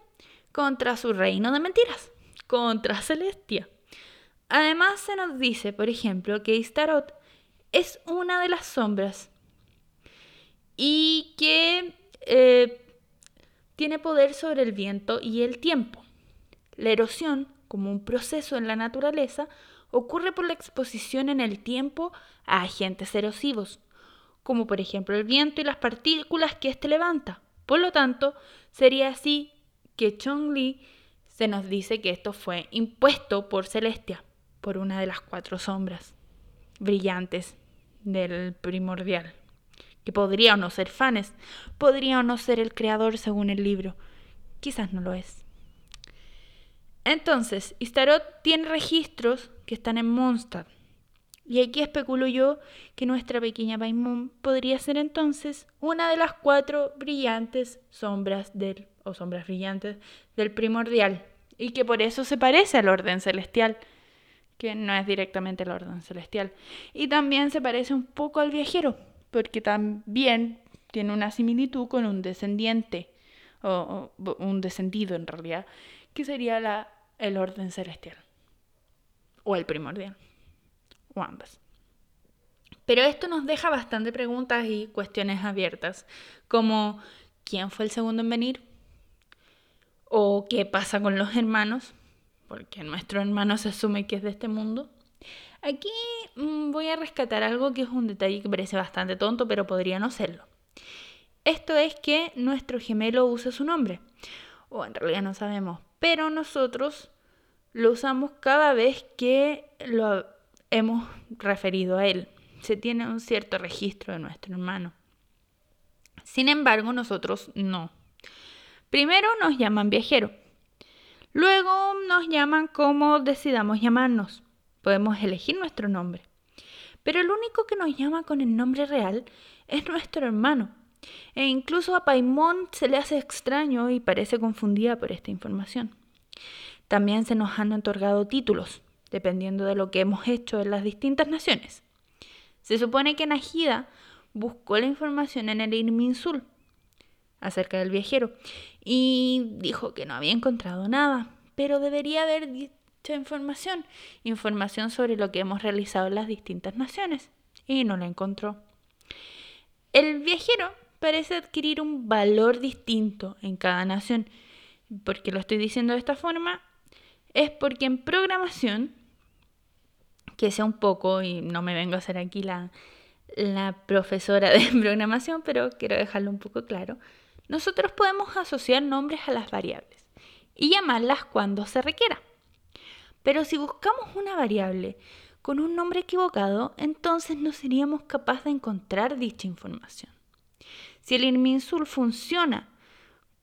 contra 0.52 0.96
su 0.98 1.14
reino 1.14 1.52
de 1.52 1.60
mentiras, 1.60 2.12
contra 2.46 3.02
Celestia. 3.02 3.68
Además 4.50 5.00
se 5.00 5.16
nos 5.16 5.40
dice, 5.40 5.74
por 5.74 5.90
ejemplo, 5.90 6.44
que 6.44 6.56
Istarot 6.56 7.14
es 7.72 8.00
una 8.06 8.42
de 8.42 8.50
las 8.50 8.66
sombras 8.66 9.32
y 10.76 11.34
que 11.38 11.96
eh, 12.28 12.86
tiene 13.76 13.98
poder 13.98 14.34
sobre 14.34 14.62
el 14.62 14.74
viento 14.74 15.20
y 15.22 15.42
el 15.42 15.60
tiempo. 15.60 16.04
La 16.76 16.90
erosión, 16.90 17.48
como 17.68 17.92
un 17.92 18.04
proceso 18.04 18.58
en 18.58 18.68
la 18.68 18.76
naturaleza, 18.76 19.48
ocurre 19.92 20.32
por 20.32 20.46
la 20.46 20.54
exposición 20.54 21.30
en 21.30 21.40
el 21.40 21.60
tiempo 21.60 22.12
a 22.46 22.64
agentes 22.64 23.14
erosivos, 23.14 23.80
como 24.44 24.66
por 24.66 24.82
ejemplo 24.82 25.16
el 25.16 25.24
viento 25.24 25.62
y 25.62 25.64
las 25.64 25.78
partículas 25.78 26.56
que 26.56 26.70
éste 26.70 26.88
levanta. 26.88 27.42
Por 27.66 27.80
lo 27.80 27.92
tanto, 27.92 28.34
sería 28.72 29.10
así 29.10 29.52
que 29.96 30.18
Chong-Li 30.18 30.82
se 31.28 31.48
nos 31.48 31.70
dice 31.70 32.02
que 32.02 32.10
esto 32.10 32.34
fue 32.34 32.68
impuesto 32.72 33.50
por 33.50 33.68
Celestia, 33.68 34.24
por 34.62 34.78
una 34.78 35.00
de 35.00 35.08
las 35.08 35.22
cuatro 35.22 35.58
sombras 35.58 36.14
brillantes 36.80 37.56
del 38.04 38.54
primordial, 38.54 39.34
que 40.04 40.12
podría 40.12 40.56
o 40.56 40.58
no 40.58 40.72
ser 40.72 40.90
Fanes, 40.90 41.34
podría 41.78 42.20
o 42.20 42.24
no 42.24 42.38
ser 42.38 42.60
el 42.60 42.74
creador 42.74 43.20
según 43.20 43.52
el 43.52 43.64
libro, 43.64 43.96
quizás 44.60 44.92
no 44.92 45.02
lo 45.02 45.14
es. 45.14 45.41
Entonces, 47.04 47.76
Istarot 47.80 48.24
tiene 48.44 48.70
registros 48.70 49.52
que 49.66 49.76
están 49.76 49.98
en 49.98 50.10
Mondstadt. 50.10 50.68
Y 51.46 51.62
aquí 51.62 51.82
especulo 51.82 52.28
yo 52.28 52.60
que 52.96 53.06
nuestra 53.06 53.42
pequeña 53.42 53.78
Paimon 53.78 54.30
podría 54.42 54.80
ser 54.80 54.98
entonces 54.98 55.68
una 55.80 56.10
de 56.10 56.16
las 56.16 56.34
cuatro 56.34 56.94
brillantes 56.98 57.80
sombras 57.90 58.58
del, 58.58 58.88
o 59.04 59.14
sombras 59.14 59.48
brillantes 59.48 59.98
del 60.38 60.52
primordial, 60.52 61.26
y 61.58 61.72
que 61.72 61.84
por 61.84 62.02
eso 62.02 62.24
se 62.24 62.38
parece 62.38 62.78
al 62.78 62.88
orden 62.88 63.20
celestial, 63.20 63.78
que 64.58 64.76
no 64.76 64.94
es 64.94 65.06
directamente 65.06 65.64
el 65.64 65.72
orden 65.72 66.02
celestial. 66.02 66.54
Y 66.94 67.08
también 67.08 67.52
se 67.52 67.62
parece 67.62 67.94
un 67.94 68.06
poco 68.06 68.40
al 68.40 68.52
viajero, 68.52 68.96
porque 69.32 69.60
también 69.60 70.60
tiene 70.92 71.12
una 71.12 71.32
similitud 71.32 71.88
con 71.88 72.06
un 72.06 72.22
descendiente, 72.22 73.10
o, 73.64 74.12
o 74.18 74.36
un 74.40 74.62
descendido 74.62 75.16
en 75.16 75.28
realidad, 75.28 75.66
que 76.14 76.26
sería 76.26 76.60
la, 76.60 76.88
el 77.18 77.38
orden 77.38 77.72
celestial. 77.72 78.18
O 79.44 79.56
el 79.56 79.66
primordial. 79.66 80.16
O 81.14 81.22
ambas. 81.22 81.60
Pero 82.86 83.04
esto 83.04 83.28
nos 83.28 83.46
deja 83.46 83.70
bastante 83.70 84.12
preguntas 84.12 84.66
y 84.66 84.88
cuestiones 84.88 85.44
abiertas, 85.46 86.06
como 86.48 87.00
¿quién 87.44 87.72
fue 87.72 87.86
el 87.86 87.92
segundo 87.92 88.22
en 88.22 88.30
venir? 88.30 88.62
¿O 90.06 90.46
qué 90.50 90.66
pasa 90.66 91.02
con 91.02 91.18
los 91.18 91.36
hermanos? 91.36 91.94
Porque 92.48 92.84
nuestro 92.84 93.22
hermano 93.22 93.58
se 93.58 93.70
asume 93.70 94.08
que 94.08 94.18
es 94.18 94.24
de 94.24 94.30
este 94.32 94.48
mundo. 94.48 94.90
Aquí 95.62 95.92
mm, 96.36 96.72
voy 96.72 96.90
a 96.90 96.96
rescatar 96.96 97.44
algo 97.44 97.74
que 97.74 97.84
es 97.84 97.90
un 97.90 98.08
detalle 98.08 98.42
que 98.42 98.50
parece 98.50 98.76
bastante 98.76 99.16
tonto, 99.16 99.48
pero 99.48 99.68
podría 99.68 100.00
no 100.00 100.12
serlo. 100.12 100.46
Esto 101.46 101.78
es 101.78 101.96
que 101.96 102.34
nuestro 102.36 102.80
gemelo 102.80 103.26
usa 103.26 103.52
su 103.52 103.64
nombre. 103.64 104.00
O 104.70 104.86
en 104.86 104.94
realidad 104.94 105.22
no 105.22 105.34
sabemos, 105.34 105.80
pero 106.02 106.32
nosotros 106.32 107.12
lo 107.74 107.92
usamos 107.92 108.32
cada 108.40 108.74
vez 108.74 109.06
que 109.20 109.70
lo 109.86 110.26
hemos 110.72 111.08
referido 111.30 112.00
a 112.00 112.08
él. 112.08 112.28
Se 112.62 112.76
tiene 112.76 113.08
un 113.08 113.20
cierto 113.20 113.60
registro 113.60 114.12
de 114.12 114.20
nuestro 114.20 114.52
hermano. 114.52 114.94
Sin 116.24 116.50
embargo, 116.50 116.92
nosotros 116.92 117.52
no. 117.54 117.92
Primero 118.90 119.28
nos 119.40 119.60
llaman 119.60 119.92
viajero. 119.92 120.32
Luego 121.34 121.94
nos 122.08 122.28
llaman 122.28 122.66
como 122.66 123.20
decidamos 123.20 123.80
llamarnos. 123.80 124.42
Podemos 124.82 125.22
elegir 125.22 125.56
nuestro 125.60 125.88
nombre. 125.88 126.24
Pero 127.04 127.20
el 127.20 127.30
único 127.30 127.68
que 127.68 127.76
nos 127.76 127.96
llama 127.96 128.24
con 128.24 128.42
el 128.42 128.56
nombre 128.56 128.88
real 128.88 129.26
es 129.68 129.88
nuestro 129.88 130.26
hermano. 130.26 130.81
E 131.36 131.46
incluso 131.46 131.96
a 131.96 132.06
Paimon 132.06 132.70
se 132.72 132.88
le 132.88 132.98
hace 132.98 133.18
extraño 133.18 133.90
y 133.90 134.00
parece 134.00 134.40
confundida 134.40 134.98
por 134.98 135.12
esta 135.12 135.32
información. 135.32 135.96
También 136.88 137.26
se 137.26 137.36
nos 137.36 137.58
han 137.58 137.72
otorgado 137.72 138.28
títulos, 138.28 138.82
dependiendo 139.12 139.66
de 139.66 139.76
lo 139.76 139.92
que 139.92 140.02
hemos 140.02 140.28
hecho 140.28 140.60
en 140.62 140.72
las 140.72 140.84
distintas 140.84 141.28
naciones. 141.28 141.84
Se 142.62 142.78
supone 142.78 143.16
que 143.16 143.28
Najida 143.28 143.88
buscó 144.34 144.78
la 144.78 144.86
información 144.86 145.50
en 145.50 145.62
el 145.62 145.74
Irminsul 145.74 146.44
acerca 147.40 147.80
del 147.80 147.90
viajero 147.90 148.34
y 148.84 149.54
dijo 149.56 149.94
que 149.94 150.06
no 150.06 150.14
había 150.14 150.32
encontrado 150.32 150.88
nada, 150.88 151.30
pero 151.56 151.80
debería 151.80 152.24
haber 152.24 152.52
dicha 152.52 153.16
información, 153.16 153.86
información 154.24 154.92
sobre 154.92 155.18
lo 155.18 155.32
que 155.32 155.40
hemos 155.40 155.64
realizado 155.64 156.08
en 156.08 156.16
las 156.16 156.28
distintas 156.28 156.76
naciones, 156.76 157.30
y 157.68 157.84
no 157.84 157.98
la 157.98 158.06
encontró. 158.06 158.58
El 159.92 160.20
viajero 160.20 160.72
parece 161.02 161.36
adquirir 161.36 161.82
un 161.82 162.08
valor 162.08 162.60
distinto 162.60 163.36
en 163.42 163.58
cada 163.58 163.84
nación. 163.84 164.30
porque 165.04 165.32
lo 165.32 165.40
estoy 165.40 165.58
diciendo 165.58 165.94
de 165.94 166.00
esta 166.00 166.16
forma? 166.16 166.62
Es 167.34 167.50
porque 167.50 167.86
en 167.86 168.04
programación, 168.04 168.94
que 170.38 170.52
sea 170.52 170.66
un 170.66 170.74
poco, 170.74 171.22
y 171.24 171.42
no 171.42 171.62
me 171.62 171.74
vengo 171.74 171.96
a 171.96 171.98
hacer 171.98 172.18
aquí 172.18 172.44
la, 172.44 172.72
la 173.36 173.78
profesora 173.88 174.52
de 174.52 174.60
programación, 174.82 175.42
pero 175.42 175.72
quiero 175.72 175.96
dejarlo 175.96 176.30
un 176.30 176.40
poco 176.40 176.66
claro, 176.66 176.98
nosotros 177.48 177.92
podemos 177.94 178.38
asociar 178.38 178.84
nombres 178.84 179.22
a 179.28 179.32
las 179.32 179.50
variables 179.50 180.06
y 180.56 180.70
llamarlas 180.70 181.26
cuando 181.26 181.66
se 181.66 181.82
requiera. 181.82 182.22
Pero 183.24 183.44
si 183.44 183.58
buscamos 183.58 184.16
una 184.16 184.36
variable 184.36 184.98
con 185.42 185.60
un 185.60 185.76
nombre 185.76 186.02
equivocado, 186.02 186.76
entonces 186.78 187.38
no 187.38 187.54
seríamos 187.54 188.04
capaces 188.04 188.46
de 188.46 188.52
encontrar 188.52 189.18
dicha 189.18 189.48
información. 189.48 190.21
Si 191.02 191.16
el 191.16 191.26
Irminsul 191.26 191.86
funciona 191.86 192.70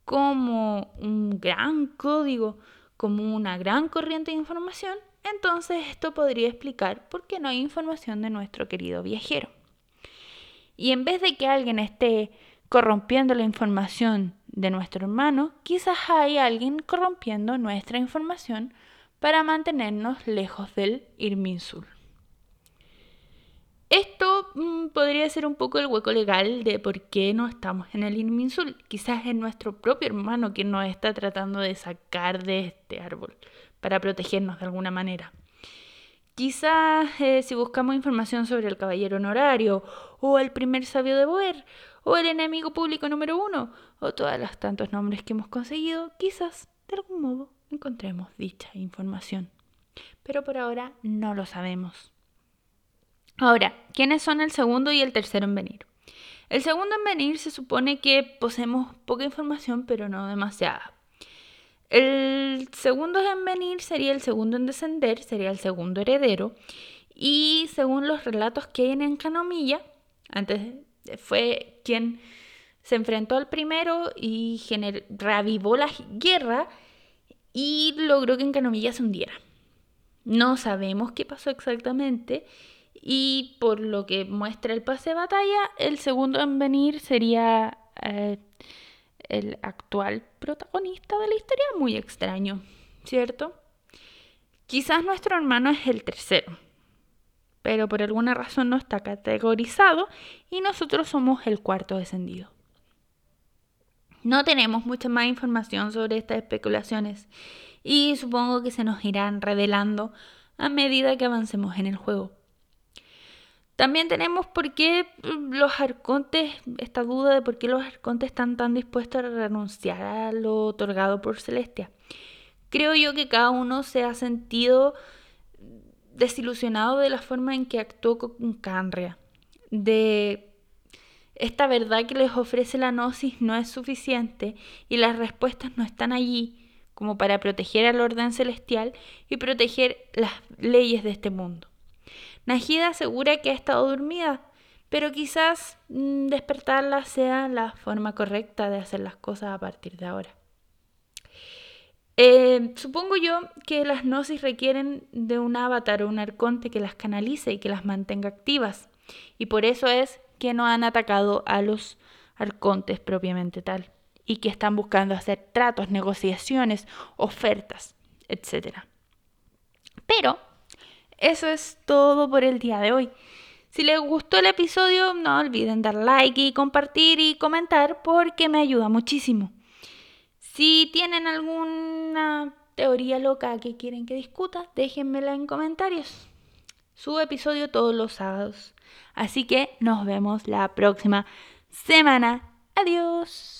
como 0.04 0.94
un 0.98 1.38
gran 1.38 1.86
código, 1.86 2.58
como 2.96 3.36
una 3.36 3.58
gran 3.58 3.88
corriente 3.88 4.30
de 4.30 4.38
información, 4.38 4.96
entonces 5.22 5.86
esto 5.88 6.14
podría 6.14 6.48
explicar 6.48 7.08
por 7.08 7.26
qué 7.26 7.38
no 7.38 7.48
hay 7.48 7.58
información 7.58 8.22
de 8.22 8.30
nuestro 8.30 8.68
querido 8.68 9.02
viajero. 9.02 9.50
Y 10.76 10.92
en 10.92 11.04
vez 11.04 11.20
de 11.20 11.36
que 11.36 11.46
alguien 11.46 11.78
esté 11.78 12.30
corrompiendo 12.68 13.34
la 13.34 13.42
información 13.42 14.34
de 14.46 14.70
nuestro 14.70 15.06
hermano, 15.06 15.52
quizás 15.62 15.98
hay 16.08 16.38
alguien 16.38 16.78
corrompiendo 16.78 17.58
nuestra 17.58 17.98
información 17.98 18.72
para 19.18 19.42
mantenernos 19.42 20.26
lejos 20.26 20.74
del 20.74 21.04
Irminsul. 21.18 21.97
Esto 23.90 24.48
mm, 24.54 24.88
podría 24.88 25.28
ser 25.30 25.46
un 25.46 25.54
poco 25.54 25.78
el 25.78 25.86
hueco 25.86 26.12
legal 26.12 26.62
de 26.62 26.78
por 26.78 27.00
qué 27.02 27.32
no 27.32 27.46
estamos 27.46 27.88
en 27.94 28.02
el 28.02 28.18
Irminsul. 28.18 28.76
Quizás 28.88 29.24
es 29.24 29.34
nuestro 29.34 29.80
propio 29.80 30.08
hermano 30.08 30.52
quien 30.52 30.70
nos 30.70 30.86
está 30.86 31.14
tratando 31.14 31.60
de 31.60 31.74
sacar 31.74 32.42
de 32.44 32.66
este 32.66 33.00
árbol 33.00 33.36
para 33.80 34.00
protegernos 34.00 34.58
de 34.58 34.66
alguna 34.66 34.90
manera. 34.90 35.32
Quizás 36.34 37.20
eh, 37.20 37.42
si 37.42 37.54
buscamos 37.54 37.96
información 37.96 38.46
sobre 38.46 38.68
el 38.68 38.76
caballero 38.76 39.16
honorario, 39.16 39.82
o 40.20 40.38
el 40.38 40.52
primer 40.52 40.84
sabio 40.84 41.16
de 41.16 41.24
Boer, 41.24 41.64
o 42.04 42.16
el 42.16 42.26
enemigo 42.26 42.72
público 42.72 43.08
número 43.08 43.42
uno, 43.42 43.72
o 44.00 44.12
todos 44.12 44.38
los 44.38 44.56
tantos 44.58 44.92
nombres 44.92 45.22
que 45.22 45.32
hemos 45.32 45.48
conseguido, 45.48 46.12
quizás 46.18 46.68
de 46.88 46.96
algún 46.96 47.22
modo 47.22 47.52
encontremos 47.70 48.28
dicha 48.36 48.70
información. 48.74 49.50
Pero 50.22 50.44
por 50.44 50.58
ahora 50.58 50.92
no 51.02 51.34
lo 51.34 51.44
sabemos. 51.44 52.12
Ahora, 53.38 53.74
¿quiénes 53.92 54.22
son 54.22 54.40
el 54.40 54.50
segundo 54.50 54.90
y 54.90 55.00
el 55.00 55.12
tercero 55.12 55.44
en 55.44 55.54
venir? 55.54 55.86
El 56.48 56.62
segundo 56.62 56.96
en 56.96 57.04
venir 57.04 57.38
se 57.38 57.50
supone 57.50 58.00
que 58.00 58.22
poseemos 58.22 58.94
poca 59.04 59.24
información, 59.24 59.86
pero 59.86 60.08
no 60.08 60.26
demasiada. 60.26 60.94
El 61.88 62.68
segundo 62.72 63.20
en 63.20 63.44
venir 63.44 63.80
sería 63.80 64.12
el 64.12 64.20
segundo 64.20 64.56
en 64.56 64.66
descender, 64.66 65.22
sería 65.22 65.50
el 65.50 65.58
segundo 65.58 66.00
heredero. 66.00 66.54
Y 67.14 67.68
según 67.72 68.08
los 68.08 68.24
relatos 68.24 68.66
que 68.66 68.82
hay 68.82 68.90
en 68.90 69.02
Encanomilla, 69.02 69.82
antes 70.30 70.60
fue 71.18 71.80
quien 71.84 72.20
se 72.82 72.96
enfrentó 72.96 73.36
al 73.36 73.48
primero 73.48 74.10
y 74.16 74.60
reavivó 75.10 75.76
la 75.76 75.88
guerra 76.10 76.68
y 77.52 77.94
logró 77.98 78.36
que 78.36 78.44
Encanomilla 78.44 78.92
se 78.92 79.02
hundiera. 79.02 79.32
No 80.24 80.56
sabemos 80.56 81.12
qué 81.12 81.24
pasó 81.24 81.50
exactamente 81.50 82.46
y 83.10 83.56
por 83.58 83.80
lo 83.80 84.04
que 84.04 84.26
muestra 84.26 84.74
el 84.74 84.82
pase 84.82 85.08
de 85.10 85.14
batalla, 85.14 85.70
el 85.78 85.96
segundo 85.96 86.42
en 86.42 86.58
venir 86.58 87.00
sería 87.00 87.78
eh, 88.02 88.36
el 89.30 89.58
actual 89.62 90.24
protagonista 90.38 91.18
de 91.18 91.28
la 91.28 91.34
historia. 91.34 91.64
Muy 91.78 91.96
extraño, 91.96 92.60
¿cierto? 93.04 93.54
Quizás 94.66 95.02
nuestro 95.02 95.34
hermano 95.36 95.70
es 95.70 95.86
el 95.86 96.04
tercero, 96.04 96.58
pero 97.62 97.88
por 97.88 98.02
alguna 98.02 98.34
razón 98.34 98.68
no 98.68 98.76
está 98.76 99.00
categorizado 99.00 100.06
y 100.50 100.60
nosotros 100.60 101.08
somos 101.08 101.46
el 101.46 101.60
cuarto 101.60 101.96
descendido. 101.96 102.50
No 104.22 104.44
tenemos 104.44 104.84
mucha 104.84 105.08
más 105.08 105.24
información 105.24 105.92
sobre 105.92 106.18
estas 106.18 106.36
especulaciones 106.36 107.26
y 107.82 108.16
supongo 108.16 108.62
que 108.62 108.70
se 108.70 108.84
nos 108.84 109.02
irán 109.02 109.40
revelando 109.40 110.12
a 110.58 110.68
medida 110.68 111.16
que 111.16 111.24
avancemos 111.24 111.78
en 111.78 111.86
el 111.86 111.96
juego. 111.96 112.37
También 113.78 114.08
tenemos 114.08 114.44
por 114.44 114.74
qué 114.74 115.06
mm, 115.22 115.52
los 115.52 115.78
arcontes, 115.78 116.52
esta 116.78 117.04
duda 117.04 117.32
de 117.32 117.42
por 117.42 117.58
qué 117.58 117.68
los 117.68 117.80
arcontes 117.80 118.26
están 118.26 118.56
tan 118.56 118.74
dispuestos 118.74 119.24
a 119.24 119.28
renunciar 119.28 120.02
a 120.02 120.32
lo 120.32 120.64
otorgado 120.64 121.22
por 121.22 121.40
Celestia. 121.40 121.88
Creo 122.70 122.96
yo 122.96 123.14
que 123.14 123.28
cada 123.28 123.50
uno 123.50 123.84
se 123.84 124.02
ha 124.02 124.14
sentido 124.14 124.94
desilusionado 126.12 126.98
de 126.98 127.08
la 127.08 127.22
forma 127.22 127.54
en 127.54 127.66
que 127.66 127.78
actuó 127.78 128.18
con 128.18 128.52
Canria, 128.54 129.16
de 129.70 130.50
esta 131.36 131.68
verdad 131.68 132.04
que 132.04 132.16
les 132.16 132.32
ofrece 132.32 132.78
la 132.78 132.90
gnosis 132.90 133.40
no 133.40 133.54
es 133.54 133.70
suficiente 133.70 134.56
y 134.88 134.96
las 134.96 135.16
respuestas 135.16 135.70
no 135.76 135.84
están 135.84 136.10
allí 136.10 136.68
como 136.94 137.16
para 137.16 137.38
proteger 137.38 137.86
al 137.86 138.00
orden 138.00 138.32
celestial 138.32 138.92
y 139.28 139.36
proteger 139.36 139.98
las 140.14 140.32
leyes 140.58 141.04
de 141.04 141.10
este 141.10 141.30
mundo. 141.30 141.68
Najida 142.48 142.88
asegura 142.88 143.36
que 143.42 143.50
ha 143.50 143.52
estado 143.52 143.86
dormida, 143.86 144.40
pero 144.88 145.12
quizás 145.12 145.76
mm, 145.90 146.28
despertarla 146.28 147.04
sea 147.04 147.46
la 147.46 147.72
forma 147.72 148.14
correcta 148.14 148.70
de 148.70 148.78
hacer 148.78 149.00
las 149.00 149.16
cosas 149.16 149.50
a 149.50 149.58
partir 149.58 149.98
de 149.98 150.06
ahora. 150.06 150.30
Eh, 152.16 152.72
supongo 152.74 153.16
yo 153.16 153.40
que 153.66 153.84
las 153.84 154.02
gnosis 154.02 154.40
requieren 154.40 155.06
de 155.12 155.38
un 155.38 155.58
avatar 155.58 156.02
o 156.02 156.08
un 156.08 156.18
arconte 156.18 156.70
que 156.70 156.80
las 156.80 156.94
canalice 156.94 157.52
y 157.52 157.58
que 157.58 157.68
las 157.68 157.84
mantenga 157.84 158.30
activas, 158.30 158.88
y 159.36 159.44
por 159.44 159.66
eso 159.66 159.86
es 159.86 160.18
que 160.38 160.54
no 160.54 160.64
han 160.64 160.84
atacado 160.84 161.42
a 161.44 161.60
los 161.60 161.98
arcontes 162.34 162.98
propiamente 162.98 163.60
tal, 163.60 163.90
y 164.24 164.38
que 164.38 164.48
están 164.48 164.74
buscando 164.74 165.14
hacer 165.14 165.50
tratos, 165.52 165.90
negociaciones, 165.90 166.88
ofertas, 167.18 167.94
etc. 168.26 168.84
Pero 170.06 170.47
eso 171.18 171.46
es 171.46 171.78
todo 171.84 172.30
por 172.30 172.44
el 172.44 172.58
día 172.58 172.78
de 172.78 172.92
hoy. 172.92 173.10
Si 173.70 173.82
les 173.82 174.00
gustó 174.00 174.38
el 174.38 174.46
episodio, 174.46 175.14
no 175.14 175.38
olviden 175.38 175.82
dar 175.82 175.94
like 175.94 176.40
y 176.40 176.52
compartir 176.52 177.20
y 177.20 177.34
comentar 177.34 178.02
porque 178.02 178.48
me 178.48 178.60
ayuda 178.60 178.88
muchísimo. 178.88 179.52
Si 180.38 180.90
tienen 180.92 181.26
alguna 181.26 182.54
teoría 182.74 183.18
loca 183.18 183.58
que 183.58 183.76
quieren 183.76 184.06
que 184.06 184.14
discuta, 184.14 184.70
déjenmela 184.74 185.34
en 185.34 185.46
comentarios. 185.46 186.28
Subo 186.94 187.20
episodio 187.20 187.70
todos 187.70 187.94
los 187.94 188.14
sábados. 188.14 188.74
Así 189.14 189.44
que 189.44 189.76
nos 189.80 190.04
vemos 190.06 190.48
la 190.48 190.74
próxima 190.74 191.26
semana. 191.70 192.50
Adiós. 192.74 193.57